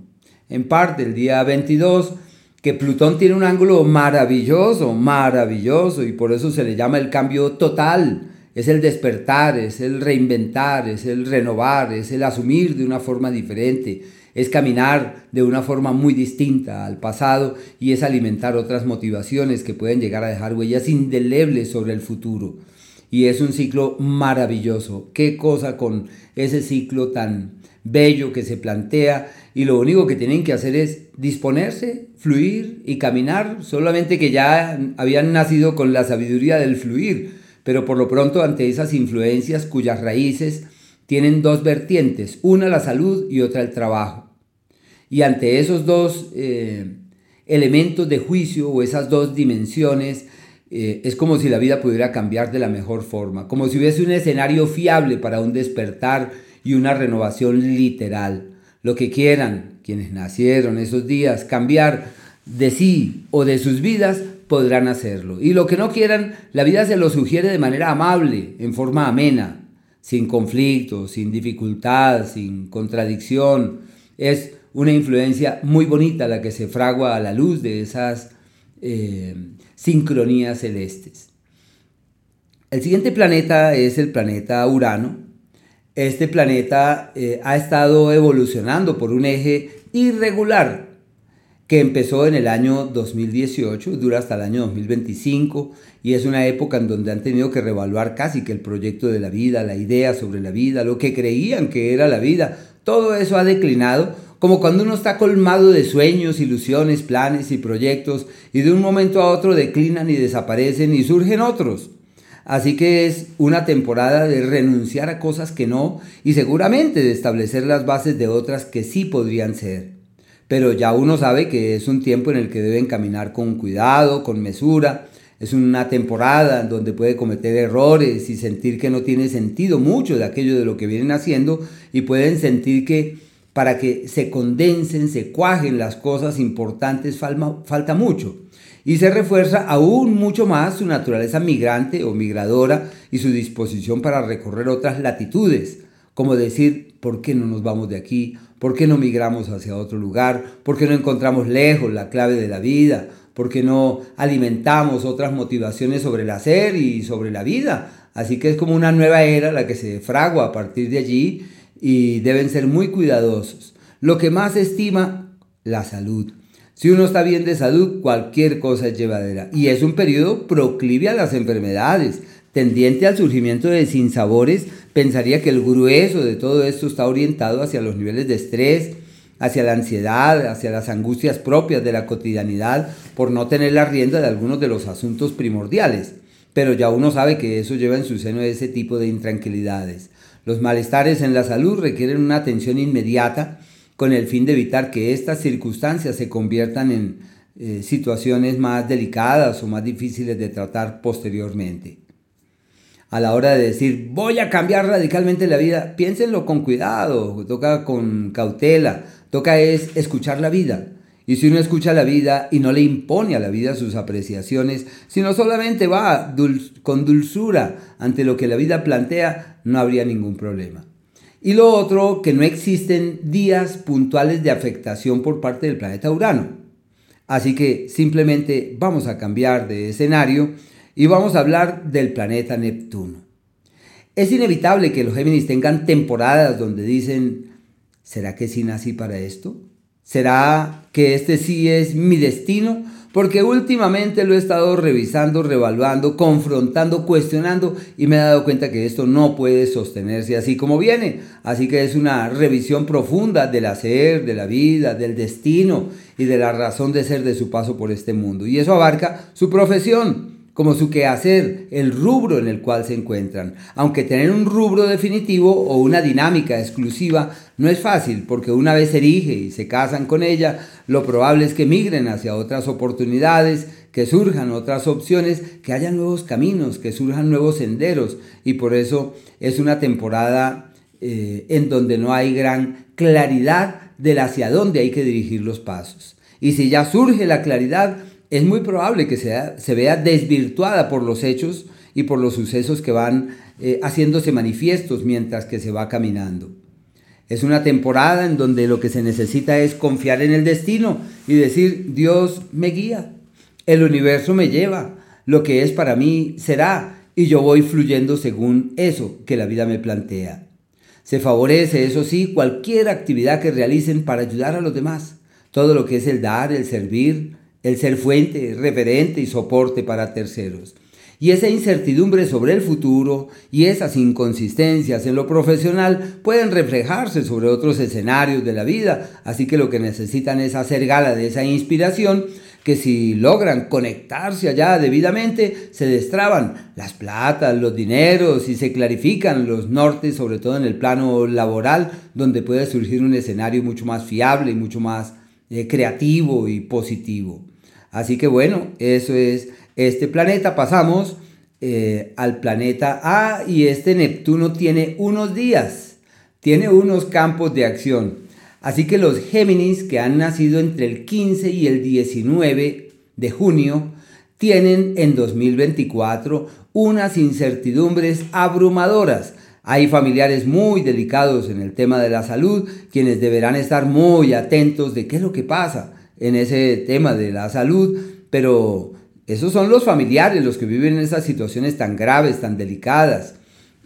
en 0.48 0.63
parte 0.69 1.03
el 1.03 1.13
día 1.13 1.43
22, 1.43 2.13
que 2.62 2.74
Plutón 2.74 3.17
tiene 3.17 3.36
un 3.36 3.43
ángulo 3.43 3.83
maravilloso, 3.83 4.93
maravilloso, 4.93 6.03
y 6.03 6.13
por 6.13 6.31
eso 6.31 6.51
se 6.51 6.63
le 6.63 6.77
llama 6.77 7.00
el 7.00 7.10
cambio 7.10 7.51
total. 7.57 8.29
Es 8.55 8.69
el 8.69 8.79
despertar, 8.79 9.60
es 9.60 9.81
el 9.81 10.00
reinventar, 10.00 10.88
es 10.88 11.05
el 11.05 11.25
renovar, 11.25 11.91
es 11.91 12.13
el 12.13 12.24
asumir 12.24 12.77
de 12.77 12.86
una 12.86 13.01
forma 13.01 13.29
diferente 13.29 14.21
es 14.35 14.50
caminar 14.50 15.25
de 15.31 15.43
una 15.43 15.61
forma 15.61 15.91
muy 15.91 16.13
distinta 16.13 16.85
al 16.85 16.97
pasado 16.97 17.55
y 17.79 17.91
es 17.91 18.03
alimentar 18.03 18.55
otras 18.55 18.85
motivaciones 18.85 19.63
que 19.63 19.73
pueden 19.73 20.00
llegar 20.00 20.23
a 20.23 20.29
dejar 20.29 20.53
huellas 20.53 20.88
indelebles 20.89 21.71
sobre 21.71 21.93
el 21.93 22.01
futuro. 22.01 22.57
Y 23.09 23.25
es 23.25 23.41
un 23.41 23.51
ciclo 23.51 23.97
maravilloso. 24.00 25.09
Qué 25.13 25.35
cosa 25.35 25.75
con 25.75 26.07
ese 26.35 26.61
ciclo 26.61 27.09
tan 27.09 27.61
bello 27.83 28.31
que 28.31 28.43
se 28.43 28.57
plantea 28.57 29.31
y 29.53 29.65
lo 29.65 29.79
único 29.79 30.07
que 30.07 30.15
tienen 30.15 30.43
que 30.43 30.53
hacer 30.53 30.75
es 30.75 31.01
disponerse, 31.17 32.07
fluir 32.17 32.83
y 32.85 32.97
caminar, 32.97 33.57
solamente 33.61 34.17
que 34.17 34.31
ya 34.31 34.79
habían 34.97 35.33
nacido 35.33 35.75
con 35.75 35.91
la 35.91 36.03
sabiduría 36.03 36.57
del 36.57 36.77
fluir, 36.77 37.41
pero 37.63 37.83
por 37.83 37.97
lo 37.97 38.07
pronto 38.07 38.43
ante 38.43 38.69
esas 38.69 38.93
influencias 38.93 39.65
cuyas 39.65 40.00
raíces 40.00 40.63
tienen 41.12 41.41
dos 41.41 41.62
vertientes, 41.62 42.39
una 42.41 42.70
la 42.70 42.80
salud 42.80 43.30
y 43.30 43.41
otra 43.41 43.60
el 43.60 43.72
trabajo. 43.72 44.30
Y 45.10 45.24
ante 45.24 45.60
esos 45.60 45.86
dos 45.86 46.27
eh, 46.34 46.86
elementos 47.46 48.08
de 48.08 48.20
juicio 48.20 48.70
o 48.70 48.82
esas 48.82 49.10
dos 49.10 49.36
dimensiones, 49.36 50.27
eh, 50.70 51.01
es 51.03 51.18
como 51.18 51.38
si 51.38 51.50
la 51.50 51.58
vida 51.58 51.82
pudiera 51.82 52.13
cambiar 52.13 52.53
de 52.53 52.60
la 52.60 52.70
mejor 52.70 53.03
forma, 53.03 53.50
como 53.50 53.68
si 53.68 53.77
hubiese 53.77 54.03
un 54.03 54.12
escenario 54.12 54.68
fiable 54.68 55.18
para 55.18 55.41
un 55.41 55.51
despertar 55.51 56.32
y 56.63 56.75
una 56.75 56.94
renovación 56.94 57.60
literal. 57.60 58.51
Lo 58.82 58.96
que 58.96 59.12
quieran 59.12 59.80
quienes 59.84 60.13
nacieron 60.13 60.77
esos 60.77 61.08
días 61.08 61.44
cambiar 61.44 62.06
de 62.46 62.72
sí 62.72 63.25
o 63.32 63.44
de 63.44 63.58
sus 63.58 63.82
vidas, 63.82 64.22
podrán 64.48 64.88
hacerlo. 64.88 65.41
Y 65.41 65.51
lo 65.51 65.68
que 65.68 65.75
no 65.75 65.91
quieran, 65.91 66.36
la 66.53 66.63
vida 66.63 66.86
se 66.86 66.96
lo 66.96 67.10
sugiere 67.10 67.50
de 67.50 67.60
manera 67.60 67.91
amable, 67.91 68.56
en 68.60 68.74
forma 68.74 69.10
amena, 69.10 69.61
sin 70.01 70.27
conflicto, 70.27 71.08
sin 71.08 71.31
dificultad, 71.31 72.27
sin 72.27 72.67
contradicción. 72.67 73.81
Es 74.17 74.53
una 74.74 74.91
influencia 74.91 75.60
muy 75.63 75.86
bonita 75.86 76.27
la 76.27 76.41
que 76.41 76.51
se 76.51 76.67
fragua 76.67 77.15
a 77.15 77.20
la 77.20 77.34
luz 77.34 77.62
de 77.62 77.81
esas 77.81 78.31
eh, 78.81 79.36
sincronías 79.75 80.60
celestes. 80.60 81.29
El 82.72 82.81
siguiente 82.81 83.12
planeta 83.12 83.75
es 83.75 83.98
el 83.98 84.12
planeta 84.12 84.65
Urano. 84.67 85.17
Este 85.96 86.27
planeta 86.27 87.12
eh, 87.15 87.41
ha 87.43 87.58
estado 87.58 88.13
evolucionando 88.13 88.98
por 88.98 89.12
un 89.12 89.25
eje 89.25 89.72
irregular 89.91 90.90
que 91.72 91.80
empezó 91.80 92.28
en 92.28 92.36
el 92.36 92.50
año 92.50 92.88
2018, 92.88 93.92
dura 93.92 94.20
hasta 94.20 94.36
el 94.36 94.42
año 94.42 94.60
2025 94.63 95.72
y 96.04 96.16
es 96.16 96.25
una 96.25 96.46
época 96.46 96.75
en 96.75 96.90
donde 96.90 97.13
han 97.13 97.24
tenido 97.24 97.50
que 97.50 97.62
revaluar 97.62 98.13
casi 98.13 98.44
que 98.44 98.51
el 98.51 98.60
proyecto 98.60 99.08
de 99.08 99.22
la 99.22 99.30
vida, 99.30 99.63
la 99.63 99.78
idea 99.78 100.13
sobre 100.13 100.42
la 100.42 100.51
vida, 100.51 100.84
lo 100.84 100.98
que 100.98 101.13
creían 101.13 101.70
que 101.70 101.94
era 101.94 102.10
la 102.10 102.20
vida. 102.20 102.58
Todo 102.84 103.16
eso 103.16 103.38
ha 103.38 103.46
declinado 103.46 104.13
como 104.40 104.60
cuando 104.60 104.84
uno 104.84 104.96
está 104.96 105.18
colmado 105.18 105.72
de 105.72 105.86
sueños, 105.86 106.42
ilusiones, 106.42 107.04
planes 107.04 107.54
y 107.54 107.58
proyectos 107.58 108.25
y 108.51 108.63
de 108.63 108.74
un 108.74 108.82
momento 108.82 109.22
a 109.22 109.32
otro 109.32 109.56
declinan 109.56 110.10
y 110.10 110.18
desaparecen 110.18 110.94
y 110.94 111.06
surgen 111.06 111.40
otros. 111.40 111.92
Así 112.44 112.75
que 112.75 113.06
es 113.06 113.28
una 113.38 113.63
temporada 113.63 114.28
de 114.28 114.46
renunciar 114.46 115.08
a 115.08 115.20
cosas 115.20 115.54
que 115.54 115.68
no 115.68 116.01
y 116.25 116.34
seguramente 116.34 117.01
de 117.01 117.13
establecer 117.13 117.66
las 117.66 117.86
bases 117.86 118.18
de 118.18 118.28
otras 118.28 118.66
que 118.66 118.84
sí 118.84 119.06
podrían 119.06 119.56
ser 119.56 120.00
pero 120.51 120.74
ya 120.74 120.91
uno 120.91 121.15
sabe 121.15 121.48
que 121.48 121.77
es 121.77 121.88
un 121.88 122.03
tiempo 122.03 122.29
en 122.29 122.36
el 122.36 122.50
que 122.50 122.62
deben 122.62 122.86
caminar 122.86 123.31
con 123.31 123.55
cuidado, 123.55 124.22
con 124.22 124.41
mesura. 124.41 125.08
Es 125.39 125.53
una 125.53 125.88
temporada 125.88 126.63
donde 126.63 126.91
puede 126.91 127.15
cometer 127.15 127.55
errores 127.55 128.29
y 128.29 128.36
sentir 128.36 128.77
que 128.77 128.89
no 128.89 129.01
tiene 129.01 129.29
sentido 129.29 129.79
mucho 129.79 130.17
de 130.17 130.25
aquello 130.25 130.60
de 130.60 130.65
lo 130.65 130.75
que 130.75 130.88
vienen 130.88 131.12
haciendo 131.12 131.65
y 131.93 132.01
pueden 132.01 132.38
sentir 132.38 132.84
que 132.84 133.17
para 133.53 133.77
que 133.77 134.10
se 134.10 134.29
condensen, 134.29 135.08
se 135.08 135.31
cuajen 135.31 135.77
las 135.77 135.96
cosas 135.96 136.38
importantes 136.38 137.17
falta 137.17 137.93
mucho. 137.93 138.36
Y 138.84 138.98
se 138.98 139.10
refuerza 139.10 139.65
aún 139.65 140.15
mucho 140.15 140.48
más 140.48 140.79
su 140.79 140.86
naturaleza 140.86 141.39
migrante 141.39 142.03
o 142.03 142.13
migradora 142.13 142.89
y 143.10 143.20
su 143.20 143.31
disposición 143.31 144.01
para 144.01 144.27
recorrer 144.27 144.67
otras 144.67 145.00
latitudes, 145.00 145.77
como 146.13 146.36
decir, 146.36 146.96
¿por 147.00 147.22
qué 147.22 147.36
no 147.36 147.46
nos 147.46 147.63
vamos 147.63 147.89
de 147.89 147.98
aquí? 147.98 148.38
¿Por 148.60 148.75
qué 148.75 148.88
no 148.88 148.98
migramos 148.98 149.50
hacia 149.50 149.75
otro 149.75 149.98
lugar? 149.98 150.44
¿Por 150.63 150.77
qué 150.77 150.86
no 150.86 150.94
encontramos 150.94 151.48
lejos 151.48 151.91
la 151.91 152.10
clave 152.10 152.36
de 152.36 152.48
la 152.48 152.60
vida? 152.60 153.08
¿Por 153.34 153.50
qué 153.50 153.63
no 153.63 154.01
alimentamos 154.18 155.06
otras 155.06 155.32
motivaciones 155.34 156.01
sobre 156.01 156.24
el 156.24 156.30
hacer 156.30 156.75
y 156.75 157.01
sobre 157.03 157.32
la 157.32 157.44
vida? 157.44 158.10
Así 158.13 158.38
que 158.38 158.50
es 158.50 158.58
como 158.58 158.75
una 158.75 158.91
nueva 158.91 159.24
era 159.24 159.51
la 159.51 159.65
que 159.65 159.75
se 159.75 160.00
fragua 160.00 160.46
a 160.46 160.51
partir 160.51 160.89
de 160.89 160.98
allí 160.98 161.46
y 161.80 162.20
deben 162.20 162.50
ser 162.50 162.68
muy 162.68 162.89
cuidadosos. 162.89 163.74
Lo 164.01 164.18
que 164.18 164.30
más 164.30 164.56
estima, 164.56 165.38
la 165.63 165.84
salud. 165.84 166.32
Si 166.74 166.89
uno 166.89 167.06
está 167.06 167.24
bien 167.24 167.46
de 167.46 167.56
salud, 167.56 168.01
cualquier 168.01 168.60
cosa 168.60 168.88
es 168.88 168.98
llevadera. 168.98 169.50
Y 169.53 169.68
es 169.68 169.84
un 169.84 169.94
periodo 169.94 170.48
proclive 170.48 171.10
a 171.10 171.13
las 171.13 171.34
enfermedades 171.34 172.22
tendiente 172.53 173.08
al 173.08 173.17
surgimiento 173.17 173.70
de 173.70 173.86
sinsabores, 173.86 174.65
pensaría 174.93 175.41
que 175.41 175.50
el 175.50 175.62
grueso 175.62 176.24
de 176.24 176.36
todo 176.36 176.63
esto 176.63 176.88
está 176.88 177.08
orientado 177.08 177.62
hacia 177.62 177.81
los 177.81 177.96
niveles 177.96 178.27
de 178.27 178.36
estrés, 178.36 178.91
hacia 179.39 179.63
la 179.63 179.74
ansiedad, 179.74 180.48
hacia 180.48 180.70
las 180.70 180.89
angustias 180.89 181.39
propias 181.39 181.84
de 181.84 181.91
la 181.91 182.05
cotidianidad 182.05 182.96
por 183.15 183.31
no 183.31 183.48
tener 183.48 183.74
la 183.74 183.86
rienda 183.86 184.22
de 184.22 184.27
algunos 184.27 184.60
de 184.60 184.67
los 184.67 184.88
asuntos 184.88 185.31
primordiales. 185.31 186.13
Pero 186.53 186.74
ya 186.74 186.89
uno 186.89 187.12
sabe 187.12 187.38
que 187.38 187.60
eso 187.60 187.75
lleva 187.75 187.96
en 187.96 188.03
su 188.03 188.20
seno 188.20 188.41
ese 188.41 188.67
tipo 188.67 189.00
de 189.00 189.08
intranquilidades. 189.08 190.10
Los 190.46 190.62
malestares 190.62 191.22
en 191.22 191.34
la 191.34 191.43
salud 191.43 191.79
requieren 191.79 192.17
una 192.17 192.36
atención 192.36 192.77
inmediata 192.77 193.62
con 193.96 194.12
el 194.12 194.27
fin 194.27 194.46
de 194.46 194.53
evitar 194.53 194.91
que 194.91 195.13
estas 195.13 195.39
circunstancias 195.39 196.17
se 196.17 196.27
conviertan 196.27 196.91
en 196.91 197.20
eh, 197.60 197.81
situaciones 197.84 198.58
más 198.58 198.89
delicadas 198.89 199.63
o 199.63 199.67
más 199.67 199.84
difíciles 199.84 200.38
de 200.38 200.50
tratar 200.50 201.01
posteriormente 201.01 202.00
a 203.12 203.20
la 203.20 203.36
hora 203.36 203.56
de 203.56 203.68
decir 203.68 204.10
voy 204.12 204.39
a 204.39 204.50
cambiar 204.50 204.88
radicalmente 204.88 205.46
la 205.46 205.58
vida, 205.58 205.96
piénsenlo 205.96 206.46
con 206.46 206.63
cuidado, 206.63 207.46
toca 207.46 207.84
con 207.86 208.32
cautela, 208.32 209.03
toca 209.30 209.60
es 209.60 209.96
escuchar 209.96 210.39
la 210.39 210.50
vida. 210.50 210.88
Y 211.27 211.36
si 211.36 211.50
uno 211.50 211.60
escucha 211.60 211.94
la 211.94 212.03
vida 212.03 212.48
y 212.51 212.60
no 212.60 212.72
le 212.72 212.82
impone 212.82 213.36
a 213.36 213.39
la 213.39 213.50
vida 213.50 213.75
sus 213.75 213.96
apreciaciones, 213.96 214.88
sino 215.08 215.34
solamente 215.34 215.88
va 215.88 216.36
con 216.82 217.06
dulzura 217.06 217.77
ante 218.00 218.24
lo 218.24 218.38
que 218.38 218.48
la 218.48 218.56
vida 218.56 218.84
plantea, 218.84 219.62
no 219.63 219.80
habría 219.80 220.03
ningún 220.03 220.36
problema. 220.36 220.86
Y 221.41 221.53
lo 221.53 221.70
otro, 221.70 222.22
que 222.22 222.34
no 222.34 222.44
existen 222.44 223.20
días 223.24 223.77
puntuales 223.77 224.41
de 224.41 224.51
afectación 224.51 225.22
por 225.22 225.41
parte 225.41 225.68
del 225.68 225.77
planeta 225.77 226.12
Urano. 226.12 226.50
Así 227.27 227.56
que 227.56 227.88
simplemente 227.89 228.75
vamos 228.80 229.08
a 229.08 229.18
cambiar 229.18 229.68
de 229.68 229.89
escenario 229.89 230.51
y 230.95 231.07
vamos 231.07 231.36
a 231.36 231.39
hablar 231.39 231.91
del 231.91 232.13
planeta 232.13 232.57
Neptuno. 232.57 233.19
Es 234.15 234.31
inevitable 234.31 234.91
que 234.91 235.03
los 235.03 235.15
Géminis 235.15 235.48
tengan 235.48 235.86
temporadas 235.86 236.60
donde 236.60 236.83
dicen, 236.83 237.51
¿será 238.03 238.36
que 238.36 238.48
sí 238.48 238.63
nací 238.63 238.93
para 238.93 239.17
esto? 239.17 239.55
¿Será 240.03 240.83
que 240.91 241.15
este 241.15 241.38
sí 241.38 241.69
es 241.69 241.95
mi 241.95 242.17
destino? 242.17 242.83
Porque 243.13 243.43
últimamente 243.43 244.24
lo 244.24 244.33
he 244.33 244.38
estado 244.38 244.75
revisando, 244.75 245.43
revaluando, 245.43 246.15
confrontando, 246.15 247.05
cuestionando 247.05 247.75
y 247.98 248.07
me 248.07 248.15
he 248.15 248.19
dado 248.19 248.43
cuenta 248.45 248.71
que 248.71 248.86
esto 248.86 249.05
no 249.05 249.36
puede 249.36 249.67
sostenerse 249.67 250.38
así 250.38 250.55
como 250.55 250.77
viene. 250.77 251.19
Así 251.43 251.67
que 251.67 251.83
es 251.83 251.95
una 251.95 252.29
revisión 252.29 252.86
profunda 252.86 253.48
del 253.48 253.65
hacer, 253.65 254.25
de 254.25 254.33
la 254.33 254.45
vida, 254.45 254.95
del 254.95 255.15
destino 255.15 255.89
y 256.17 256.25
de 256.25 256.38
la 256.38 256.53
razón 256.53 256.93
de 256.93 257.03
ser 257.03 257.24
de 257.24 257.36
su 257.36 257.50
paso 257.50 257.75
por 257.75 257.91
este 257.91 258.13
mundo. 258.13 258.48
Y 258.48 258.60
eso 258.60 258.74
abarca 258.74 259.29
su 259.33 259.50
profesión, 259.50 260.40
como 260.53 260.74
su 260.74 260.89
quehacer, 260.89 261.67
el 261.72 261.91
rubro 261.91 262.38
en 262.38 262.48
el 262.48 262.62
cual 262.62 262.84
se 262.84 262.93
encuentran. 262.93 263.55
Aunque 263.75 264.03
tener 264.03 264.31
un 264.31 264.46
rubro 264.46 264.88
definitivo 264.88 265.51
o 265.53 265.77
una 265.77 266.01
dinámica 266.01 266.60
exclusiva 266.60 267.31
no 267.58 267.70
es 267.70 267.79
fácil, 267.79 268.25
porque 268.27 268.51
una 268.51 268.74
vez 268.74 268.93
erige 268.93 269.34
y 269.34 269.51
se 269.51 269.67
casan 269.67 270.05
con 270.05 270.24
ella, 270.24 270.67
lo 270.88 271.03
probable 271.03 271.46
es 271.46 271.53
que 271.53 271.65
migren 271.65 272.08
hacia 272.10 272.36
otras 272.36 272.67
oportunidades, 272.67 273.67
que 273.91 274.05
surjan 274.05 274.51
otras 274.51 274.88
opciones, 274.88 275.41
que 275.63 275.74
haya 275.74 275.91
nuevos 275.91 276.24
caminos, 276.24 276.79
que 276.79 276.91
surjan 276.91 277.29
nuevos 277.29 277.58
senderos. 277.58 278.17
Y 278.43 278.53
por 278.53 278.74
eso 278.74 279.15
es 279.39 279.60
una 279.60 279.79
temporada 279.79 280.74
eh, 281.00 281.46
en 281.50 281.70
donde 281.70 281.98
no 281.98 282.13
hay 282.13 282.34
gran 282.34 282.88
claridad 282.96 283.91
de 283.98 284.20
hacia 284.20 284.50
dónde 284.50 284.81
hay 284.81 284.91
que 284.91 285.03
dirigir 285.03 285.41
los 285.41 285.60
pasos. 285.60 286.17
Y 286.39 286.53
si 286.53 286.70
ya 286.70 286.86
surge 286.86 287.25
la 287.25 287.41
claridad, 287.41 287.98
es 288.31 288.43
muy 288.43 288.61
probable 288.61 289.07
que 289.07 289.17
sea, 289.17 289.59
se 289.59 289.75
vea 289.75 289.97
desvirtuada 289.97 290.89
por 290.89 291.03
los 291.03 291.23
hechos 291.23 291.65
y 291.93 292.03
por 292.03 292.17
los 292.17 292.33
sucesos 292.33 292.81
que 292.81 292.93
van 292.93 293.35
eh, 293.59 293.79
haciéndose 293.83 294.31
manifiestos 294.31 295.03
mientras 295.03 295.45
que 295.45 295.59
se 295.59 295.71
va 295.71 295.89
caminando. 295.89 296.50
Es 297.27 297.43
una 297.43 297.63
temporada 297.63 298.25
en 298.25 298.38
donde 298.38 298.67
lo 298.67 298.79
que 298.79 298.89
se 298.89 299.03
necesita 299.03 299.59
es 299.59 299.73
confiar 299.73 300.21
en 300.21 300.31
el 300.31 300.45
destino 300.45 301.00
y 301.27 301.35
decir, 301.35 301.93
Dios 301.93 302.41
me 302.53 302.67
guía, 302.67 303.13
el 303.65 303.83
universo 303.83 304.33
me 304.33 304.47
lleva, 304.47 304.97
lo 305.25 305.43
que 305.43 305.61
es 305.63 305.71
para 305.71 305.97
mí 305.97 306.35
será 306.39 307.03
y 307.15 307.25
yo 307.25 307.41
voy 307.41 307.61
fluyendo 307.61 308.15
según 308.15 308.73
eso 308.77 309.19
que 309.25 309.35
la 309.35 309.45
vida 309.45 309.65
me 309.65 309.77
plantea. 309.77 310.47
Se 311.03 311.19
favorece, 311.19 311.83
eso 311.83 312.05
sí, 312.05 312.33
cualquier 312.33 312.88
actividad 312.88 313.41
que 313.41 313.51
realicen 313.51 314.03
para 314.03 314.21
ayudar 314.21 314.55
a 314.55 314.61
los 314.61 314.73
demás. 314.73 315.17
Todo 315.51 315.73
lo 315.73 315.85
que 315.85 315.97
es 315.97 316.07
el 316.07 316.21
dar, 316.21 316.53
el 316.53 316.63
servir, 316.63 317.40
el 317.63 317.77
ser 317.77 317.98
fuente, 317.98 318.56
referente 318.58 319.22
y 319.22 319.25
soporte 319.25 319.84
para 319.84 320.13
terceros. 320.13 320.75
Y 321.22 321.30
esa 321.30 321.48
incertidumbre 321.48 322.25
sobre 322.25 322.53
el 322.53 322.62
futuro 322.62 323.27
y 323.51 323.65
esas 323.65 323.96
inconsistencias 323.96 325.06
en 325.06 325.13
lo 325.13 325.27
profesional 325.27 326.15
pueden 326.24 326.50
reflejarse 326.50 327.24
sobre 327.24 327.48
otros 327.48 327.80
escenarios 327.80 328.44
de 328.44 328.53
la 328.53 328.63
vida, 328.63 329.22
así 329.24 329.46
que 329.46 329.60
lo 329.60 329.70
que 329.70 329.80
necesitan 329.80 330.39
es 330.39 330.56
hacer 330.56 330.88
gala 330.88 331.13
de 331.13 331.27
esa 331.27 331.44
inspiración 331.44 332.25
que 332.63 332.75
si 332.75 333.13
logran 333.13 333.70
conectarse 333.70 334.50
allá 334.50 334.80
debidamente, 334.80 335.70
se 335.72 335.86
destraban 335.86 336.72
las 336.75 336.94
platas, 336.94 337.56
los 337.56 337.75
dineros 337.75 338.50
y 338.50 338.56
se 338.56 338.72
clarifican 338.72 339.48
los 339.48 339.70
nortes, 339.70 340.15
sobre 340.15 340.39
todo 340.39 340.58
en 340.58 340.63
el 340.63 340.75
plano 340.75 341.27
laboral, 341.27 341.91
donde 342.15 342.41
puede 342.41 342.65
surgir 342.65 343.03
un 343.03 343.13
escenario 343.13 343.62
mucho 343.62 343.86
más 343.86 344.06
fiable 344.06 344.51
y 344.51 344.56
mucho 344.56 344.80
más 344.80 345.13
eh, 345.51 345.68
creativo 345.68 346.48
y 346.48 346.62
positivo. 346.62 347.50
Así 347.91 348.17
que 348.17 348.27
bueno, 348.27 348.67
eso 348.79 349.13
es 349.13 349.50
este 349.75 350.07
planeta 350.07 350.55
pasamos 350.55 351.17
eh, 351.60 352.13
al 352.15 352.39
planeta 352.39 353.00
A 353.03 353.43
y 353.48 353.67
este 353.67 353.95
Neptuno 353.95 354.53
tiene 354.53 354.95
unos 354.98 355.36
días, 355.36 355.98
tiene 356.39 356.69
unos 356.69 357.05
campos 357.05 357.53
de 357.53 357.65
acción. 357.65 358.19
Así 358.62 358.86
que 358.86 358.98
los 358.98 359.19
Géminis 359.19 359.83
que 359.83 360.00
han 360.00 360.17
nacido 360.17 360.60
entre 360.60 360.86
el 360.86 361.05
15 361.05 361.50
y 361.50 361.67
el 361.67 361.83
19 361.83 362.91
de 363.15 363.31
junio 363.31 363.91
tienen 364.38 364.93
en 364.98 365.15
2024 365.15 366.48
unas 366.74 367.17
incertidumbres 367.17 368.24
abrumadoras. 368.31 369.33
Hay 369.63 369.88
familiares 369.88 370.48
muy 370.48 370.81
delicados 370.81 371.50
en 371.50 371.62
el 371.62 371.74
tema 371.74 372.00
de 372.00 372.10
la 372.10 372.24
salud, 372.24 372.67
quienes 372.91 373.21
deberán 373.21 373.55
estar 373.55 373.86
muy 373.86 374.33
atentos 374.33 374.95
de 374.95 375.07
qué 375.07 375.17
es 375.17 375.21
lo 375.21 375.31
que 375.31 375.43
pasa 375.43 375.93
en 376.22 376.36
ese 376.36 376.78
tema 376.78 377.16
de 377.16 377.34
la 377.34 377.50
salud, 377.50 378.00
pero 378.30 378.94
esos 379.28 379.51
son 379.51 379.70
los 379.70 379.84
familiares 379.84 380.46
los 380.46 380.58
que 380.58 380.66
viven 380.66 380.94
en 380.94 381.00
esas 381.00 381.25
situaciones 381.25 381.78
tan 381.78 381.98
graves, 381.98 382.40
tan 382.40 382.58
delicadas. 382.58 383.36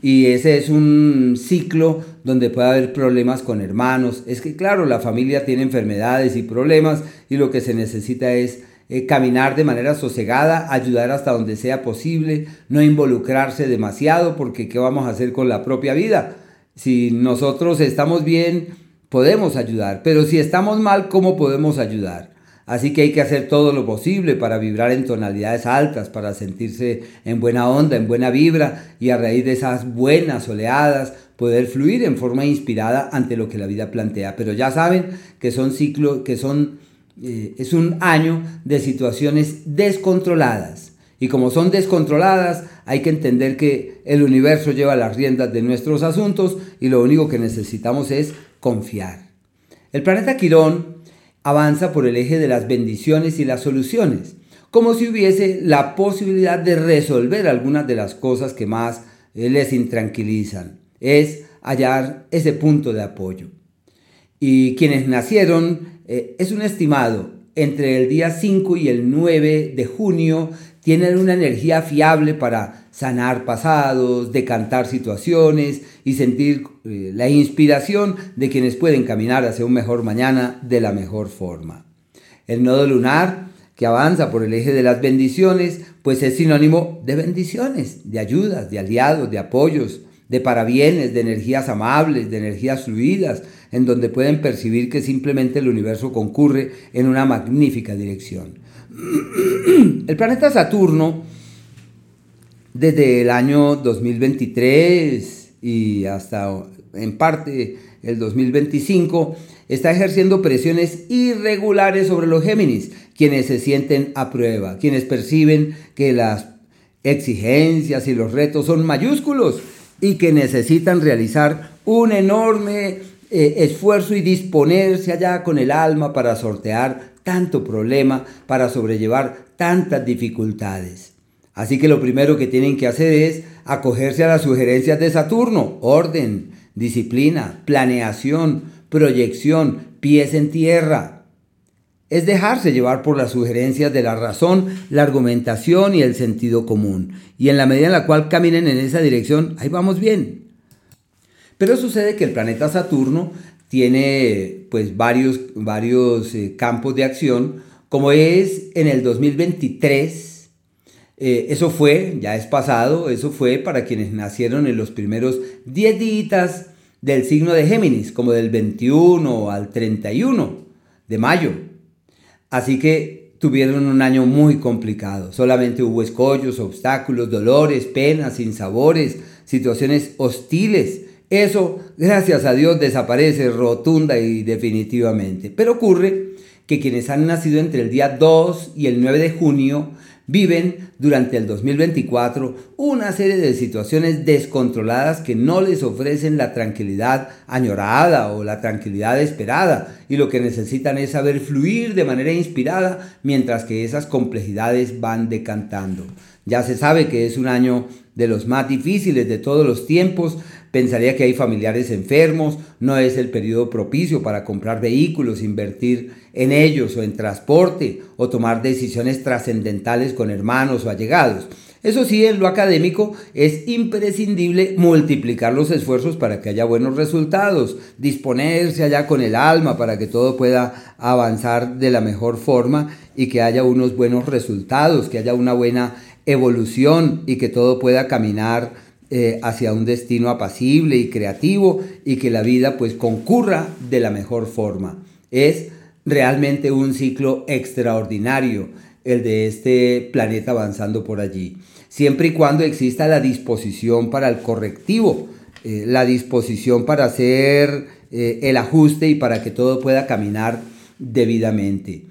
Y 0.02 0.28
ese 0.28 0.58
es 0.58 0.70
un 0.70 1.36
ciclo 1.38 2.04
donde 2.24 2.50
puede 2.50 2.68
haber 2.68 2.94
problemas 2.94 3.42
con 3.42 3.62
hermanos. 3.62 4.24
Es 4.28 4.42
que 4.42 4.56
claro, 4.56 4.86
la 4.86 5.00
familia 5.00 5.46
tiene 5.46 5.64
enfermedades 5.64 6.36
y 6.36 6.44
problemas 6.44 7.04
y 7.30 7.38
lo 7.38 7.50
que 7.50 7.62
se 7.62 7.74
necesita 7.74 8.34
es 8.34 8.60
eh, 8.90 9.06
caminar 9.06 9.56
de 9.56 9.64
manera 9.64 9.96
sosegada, 9.96 10.72
ayudar 10.72 11.12
hasta 11.12 11.32
donde 11.32 11.56
sea 11.56 11.82
posible, 11.82 12.48
no 12.68 12.84
involucrarse 12.84 13.68
demasiado 13.68 14.36
porque 14.36 14.68
¿qué 14.68 14.78
vamos 14.78 15.08
a 15.08 15.12
hacer 15.12 15.32
con 15.32 15.48
la 15.48 15.64
propia 15.64 15.94
vida? 15.94 16.36
Si 16.76 17.12
nosotros 17.12 17.80
estamos 17.80 18.26
bien, 18.26 18.85
podemos 19.10 19.56
ayudar, 19.56 20.02
pero 20.04 20.24
si 20.24 20.40
estamos 20.40 20.80
mal, 20.80 21.10
¿cómo 21.10 21.38
podemos 21.38 21.78
ayudar? 21.78 22.36
Así 22.66 22.94
que 22.94 23.04
hay 23.04 23.12
que 23.12 23.22
hacer 23.22 23.48
todo 23.48 23.74
lo 23.74 23.86
posible 23.86 24.36
para 24.36 24.58
vibrar 24.58 24.92
en 24.92 25.06
tonalidades 25.06 25.68
altas, 25.68 26.10
para 26.10 26.34
sentirse 26.34 27.04
en 27.24 27.40
buena 27.40 27.70
onda, 27.70 27.96
en 27.96 28.08
buena 28.08 28.32
vibra 28.32 28.96
y 29.00 29.12
a 29.12 29.18
raíz 29.18 29.46
de 29.46 29.52
esas 29.52 29.94
buenas 29.94 30.50
oleadas 30.50 31.14
poder 31.36 31.68
fluir 31.68 32.04
en 32.04 32.18
forma 32.18 32.46
inspirada 32.46 33.10
ante 33.12 33.38
lo 33.38 33.50
que 33.50 33.60
la 33.60 33.68
vida 33.68 33.92
plantea. 33.92 34.36
Pero 34.36 34.52
ya 34.54 34.72
saben 34.72 35.10
que 35.40 35.52
son 35.52 35.74
ciclos, 35.74 36.22
que 36.24 36.38
son, 36.38 36.80
eh, 37.22 37.54
es 37.60 37.74
un 37.74 37.98
año 38.00 38.42
de 38.64 38.80
situaciones 38.80 39.76
descontroladas. 39.76 40.94
Y 41.20 41.28
como 41.28 41.52
son 41.52 41.70
descontroladas, 41.70 42.64
hay 42.86 43.02
que 43.02 43.10
entender 43.10 43.58
que 43.58 44.02
el 44.06 44.24
universo 44.24 44.72
lleva 44.72 44.96
las 44.96 45.16
riendas 45.16 45.54
de 45.54 45.62
nuestros 45.62 46.04
asuntos 46.04 46.58
y 46.80 46.90
lo 46.90 47.02
único 47.02 47.30
que 47.30 47.40
necesitamos 47.40 48.12
es 48.12 48.34
confiar. 48.66 49.30
El 49.92 50.02
planeta 50.02 50.38
Quirón 50.38 51.04
avanza 51.44 51.94
por 51.94 52.08
el 52.08 52.18
eje 52.18 52.40
de 52.40 52.48
las 52.48 52.68
bendiciones 52.68 53.38
y 53.38 53.46
las 53.46 53.62
soluciones, 53.62 54.38
como 54.72 54.96
si 54.96 55.08
hubiese 55.08 55.60
la 55.62 55.96
posibilidad 55.96 56.58
de 56.58 56.76
resolver 56.76 57.48
algunas 57.48 57.86
de 57.86 57.94
las 57.94 58.16
cosas 58.16 58.54
que 58.54 58.66
más 58.66 59.04
les 59.36 59.72
intranquilizan. 59.72 60.80
Es 61.00 61.44
hallar 61.62 62.26
ese 62.32 62.54
punto 62.54 62.92
de 62.92 63.04
apoyo. 63.04 63.50
Y 64.40 64.74
quienes 64.78 65.08
nacieron 65.08 66.02
eh, 66.08 66.36
es 66.40 66.52
un 66.52 66.64
estimado 66.64 67.34
entre 67.54 67.98
el 67.98 68.10
día 68.10 68.32
5 68.32 68.78
y 68.78 68.90
el 68.90 69.12
9 69.12 69.74
de 69.76 69.86
junio 69.86 70.50
tienen 70.86 71.18
una 71.18 71.34
energía 71.34 71.82
fiable 71.82 72.36
para 72.36 72.86
sanar 72.92 73.44
pasados, 73.44 74.32
decantar 74.32 74.86
situaciones 74.86 75.82
y 76.04 76.14
sentir 76.14 76.68
eh, 76.84 77.10
la 77.12 77.28
inspiración 77.28 78.18
de 78.36 78.50
quienes 78.50 78.76
pueden 78.76 79.04
caminar 79.04 79.46
hacia 79.46 79.66
un 79.66 79.74
mejor 79.74 80.04
mañana 80.04 80.60
de 80.62 80.82
la 80.82 80.92
mejor 80.92 81.30
forma. 81.30 81.88
El 82.46 82.62
nodo 82.62 82.86
lunar, 82.86 83.48
que 83.76 83.88
avanza 83.88 84.30
por 84.30 84.44
el 84.44 84.54
eje 84.54 84.74
de 84.74 84.84
las 84.84 85.02
bendiciones, 85.02 85.82
pues 86.04 86.22
es 86.22 86.38
sinónimo 86.38 87.02
de 87.04 87.16
bendiciones, 87.16 88.12
de 88.12 88.20
ayudas, 88.20 88.70
de 88.70 88.78
aliados, 88.78 89.32
de 89.32 89.40
apoyos, 89.40 90.02
de 90.30 90.40
parabienes, 90.40 91.16
de 91.16 91.22
energías 91.22 91.68
amables, 91.68 92.30
de 92.30 92.38
energías 92.38 92.86
fluidas, 92.86 93.42
en 93.72 93.88
donde 93.88 94.10
pueden 94.10 94.40
percibir 94.40 94.92
que 94.92 95.02
simplemente 95.02 95.58
el 95.58 95.68
universo 95.68 96.14
concurre 96.14 96.74
en 96.94 97.08
una 97.08 97.26
magnífica 97.26 97.96
dirección. 97.96 98.65
El 100.08 100.16
planeta 100.16 100.50
Saturno, 100.52 101.24
desde 102.74 103.22
el 103.22 103.30
año 103.30 103.76
2023 103.76 105.50
y 105.62 106.06
hasta 106.06 106.64
en 106.94 107.18
parte 107.18 107.78
el 108.04 108.20
2025, 108.20 109.36
está 109.68 109.92
ejerciendo 109.92 110.42
presiones 110.42 111.10
irregulares 111.10 112.08
sobre 112.08 112.28
los 112.28 112.44
Géminis, 112.44 112.92
quienes 113.18 113.48
se 113.48 113.60
sienten 113.60 114.12
a 114.16 114.30
prueba, 114.30 114.78
quienes 114.78 115.04
perciben 115.04 115.76
que 115.96 116.14
las 116.14 116.48
exigencias 117.04 118.08
y 118.08 118.16
los 118.16 118.32
retos 118.32 118.68
son 118.68 118.86
mayúsculos 118.86 119.60
y 120.00 120.16
que 120.16 120.32
necesitan 120.32 121.02
realizar 121.02 121.72
un 121.84 122.12
enorme 122.12 123.00
eh, 123.32 123.56
esfuerzo 123.58 124.16
y 124.16 124.22
disponerse 124.22 125.12
allá 125.12 125.44
con 125.44 125.58
el 125.58 125.72
alma 125.72 126.14
para 126.14 126.36
sortear 126.36 127.15
tanto 127.26 127.64
problema, 127.64 128.24
para 128.46 128.70
sobrellevar 128.70 129.46
tantas 129.58 130.06
dificultades. 130.06 131.14
Así 131.56 131.80
que 131.80 131.88
lo 131.88 132.00
primero 132.00 132.38
que 132.38 132.48
tienen 132.48 132.78
que 132.78 132.88
hacer 132.88 133.12
es 133.12 133.44
acogerse 133.66 134.24
a 134.24 134.28
las 134.28 134.44
sugerencias 134.44 135.00
de 135.00 135.10
Saturno, 135.10 135.80
orden, 135.82 136.52
disciplina, 136.76 137.64
planeación, 137.66 138.66
proyección, 138.90 139.80
pies 140.00 140.36
en 140.36 140.52
tierra. 140.52 141.24
Es 142.12 142.28
dejarse 142.28 142.74
llevar 142.74 143.02
por 143.02 143.18
las 143.18 143.32
sugerencias 143.32 143.92
de 143.92 144.04
la 144.04 144.16
razón, 144.16 144.68
la 144.92 145.02
argumentación 145.02 145.96
y 145.96 146.04
el 146.04 146.14
sentido 146.14 146.68
común. 146.68 147.14
Y 147.40 147.50
en 147.50 147.58
la 147.58 147.66
medida 147.66 147.88
en 147.88 147.94
la 147.94 148.06
cual 148.06 148.30
caminen 148.30 148.68
en 148.68 148.78
esa 148.78 149.00
dirección, 149.00 149.56
ahí 149.58 149.70
vamos 149.70 150.00
bien. 150.00 150.52
Pero 151.58 151.76
sucede 151.76 152.16
que 152.16 152.26
el 152.26 152.32
planeta 152.32 152.70
Saturno 152.70 153.32
tiene 153.68 154.68
pues 154.70 154.96
varios, 154.96 155.40
varios 155.56 156.34
eh, 156.36 156.56
campos 156.58 156.96
de 156.96 157.04
acción, 157.04 157.64
como 157.90 158.12
es 158.12 158.70
en 158.76 158.88
el 158.88 159.04
2023. 159.04 160.50
Eh, 161.18 161.48
eso 161.50 161.70
fue, 161.70 162.18
ya 162.22 162.36
es 162.36 162.46
pasado, 162.46 163.10
eso 163.10 163.32
fue 163.32 163.58
para 163.58 163.86
quienes 163.86 164.12
nacieron 164.12 164.68
en 164.68 164.78
los 164.78 164.92
primeros 164.92 165.40
10 165.66 166.00
días 166.00 166.68
del 167.02 167.24
signo 167.24 167.54
de 167.54 167.68
Géminis, 167.68 168.12
como 168.12 168.32
del 168.32 168.50
21 168.50 169.52
al 169.52 169.70
31 169.70 170.66
de 171.08 171.18
mayo. 171.18 171.52
Así 172.50 172.80
que 172.80 173.34
tuvieron 173.40 173.86
un 173.86 174.02
año 174.02 174.26
muy 174.26 174.58
complicado. 174.58 175.32
Solamente 175.32 175.84
hubo 175.84 176.02
escollos, 176.02 176.60
obstáculos, 176.60 177.30
dolores, 177.30 177.86
penas, 177.86 178.36
sinsabores, 178.38 179.18
situaciones 179.46 180.16
hostiles 180.18 181.05
eso, 181.44 181.80
gracias 181.98 182.46
a 182.46 182.54
Dios, 182.54 182.80
desaparece 182.80 183.50
rotunda 183.50 184.18
y 184.18 184.44
definitivamente. 184.44 185.50
Pero 185.50 185.74
ocurre 185.74 186.36
que 186.68 186.80
quienes 186.80 187.10
han 187.10 187.28
nacido 187.28 187.60
entre 187.60 187.82
el 187.82 187.90
día 187.90 188.10
2 188.20 188.74
y 188.76 188.88
el 188.88 189.02
9 189.02 189.20
de 189.20 189.32
junio 189.32 189.92
viven 190.28 190.90
durante 190.98 191.38
el 191.38 191.46
2024 191.46 192.56
una 192.78 193.12
serie 193.12 193.38
de 193.38 193.54
situaciones 193.54 194.26
descontroladas 194.26 195.22
que 195.22 195.36
no 195.36 195.62
les 195.62 195.84
ofrecen 195.84 196.38
la 196.38 196.54
tranquilidad 196.54 197.30
añorada 197.48 198.32
o 198.32 198.44
la 198.44 198.60
tranquilidad 198.60 199.22
esperada 199.22 199.96
y 200.10 200.18
lo 200.18 200.30
que 200.30 200.40
necesitan 200.40 200.98
es 200.98 201.12
saber 201.12 201.40
fluir 201.40 201.94
de 201.94 202.06
manera 202.06 202.32
inspirada 202.32 203.18
mientras 203.22 203.66
que 203.66 203.84
esas 203.84 204.08
complejidades 204.08 205.00
van 205.00 205.30
decantando. 205.30 206.06
Ya 206.46 206.64
se 206.64 206.78
sabe 206.78 207.08
que 207.08 207.26
es 207.26 207.38
un 207.38 207.48
año 207.48 207.88
de 208.16 208.28
los 208.28 208.48
más 208.48 208.68
difíciles 208.68 209.28
de 209.28 209.38
todos 209.38 209.66
los 209.66 209.88
tiempos, 209.88 210.38
pensaría 210.76 211.16
que 211.16 211.24
hay 211.24 211.34
familiares 211.34 211.90
enfermos, 211.90 212.58
no 212.82 212.98
es 212.98 213.16
el 213.16 213.30
periodo 213.30 213.70
propicio 213.70 214.22
para 214.22 214.44
comprar 214.44 214.82
vehículos, 214.82 215.42
invertir 215.42 216.12
en 216.34 216.52
ellos 216.52 216.98
o 216.98 217.02
en 217.02 217.14
transporte 217.14 218.02
o 218.18 218.28
tomar 218.28 218.62
decisiones 218.62 219.24
trascendentales 219.24 220.12
con 220.12 220.32
hermanos 220.32 220.84
o 220.84 220.90
allegados. 220.90 221.48
Eso 221.82 222.04
sí, 222.04 222.26
en 222.26 222.40
lo 222.40 222.48
académico 222.48 223.14
es 223.34 223.66
imprescindible 223.70 224.76
multiplicar 224.78 225.54
los 225.54 225.72
esfuerzos 225.72 226.18
para 226.18 226.42
que 226.42 226.50
haya 226.50 226.66
buenos 226.66 226.98
resultados, 226.98 227.78
disponerse 227.98 228.84
allá 228.84 229.08
con 229.08 229.22
el 229.22 229.36
alma 229.36 229.78
para 229.78 229.98
que 229.98 230.08
todo 230.08 230.36
pueda 230.36 230.96
avanzar 230.98 231.78
de 231.78 231.90
la 231.90 232.02
mejor 232.02 232.36
forma 232.36 232.90
y 233.16 233.28
que 233.28 233.42
haya 233.42 233.64
unos 233.64 233.96
buenos 233.96 234.26
resultados, 234.26 235.08
que 235.08 235.20
haya 235.20 235.34
una 235.36 235.54
buena 235.54 235.96
evolución 236.26 237.22
y 237.28 237.38
que 237.38 237.48
todo 237.48 237.80
pueda 237.80 238.10
caminar 238.10 238.74
eh, 239.12 239.40
hacia 239.44 239.72
un 239.72 239.86
destino 239.86 240.30
apacible 240.30 240.98
y 240.98 241.12
creativo 241.12 241.82
y 242.06 242.16
que 242.16 242.32
la 242.32 242.42
vida 242.42 242.76
pues 242.76 242.96
concurra 242.96 243.68
de 243.92 244.00
la 244.00 244.10
mejor 244.10 244.48
forma. 244.48 244.98
Es 245.30 245.68
realmente 246.06 246.72
un 246.72 246.96
ciclo 246.96 247.46
extraordinario 247.48 248.70
el 249.04 249.22
de 249.22 249.46
este 249.46 250.10
planeta 250.12 250.52
avanzando 250.52 251.04
por 251.04 251.20
allí, 251.20 251.58
siempre 251.88 252.30
y 252.30 252.32
cuando 252.32 252.64
exista 252.64 253.08
la 253.08 253.20
disposición 253.20 254.10
para 254.10 254.28
el 254.28 254.40
correctivo, 254.40 255.28
eh, 255.64 255.84
la 255.86 256.04
disposición 256.04 256.86
para 256.86 257.06
hacer 257.06 257.86
eh, 258.12 258.40
el 258.42 258.58
ajuste 258.58 259.08
y 259.08 259.14
para 259.14 259.44
que 259.44 259.52
todo 259.52 259.82
pueda 259.82 260.08
caminar 260.08 260.62
debidamente. 260.98 262.06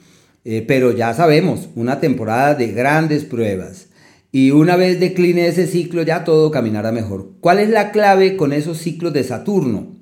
Pero 0.44 0.92
ya 0.92 1.14
sabemos, 1.14 1.70
una 1.74 2.00
temporada 2.00 2.54
de 2.54 2.66
grandes 2.66 3.24
pruebas. 3.24 3.86
Y 4.34 4.50
una 4.50 4.74
vez 4.74 4.98
decline 4.98 5.46
ese 5.46 5.68
ciclo 5.68 6.02
ya 6.02 6.24
todo 6.24 6.50
caminará 6.50 6.90
mejor. 6.90 7.34
¿Cuál 7.38 7.60
es 7.60 7.68
la 7.68 7.92
clave 7.92 8.36
con 8.36 8.52
esos 8.52 8.78
ciclos 8.78 9.12
de 9.12 9.22
Saturno? 9.22 9.94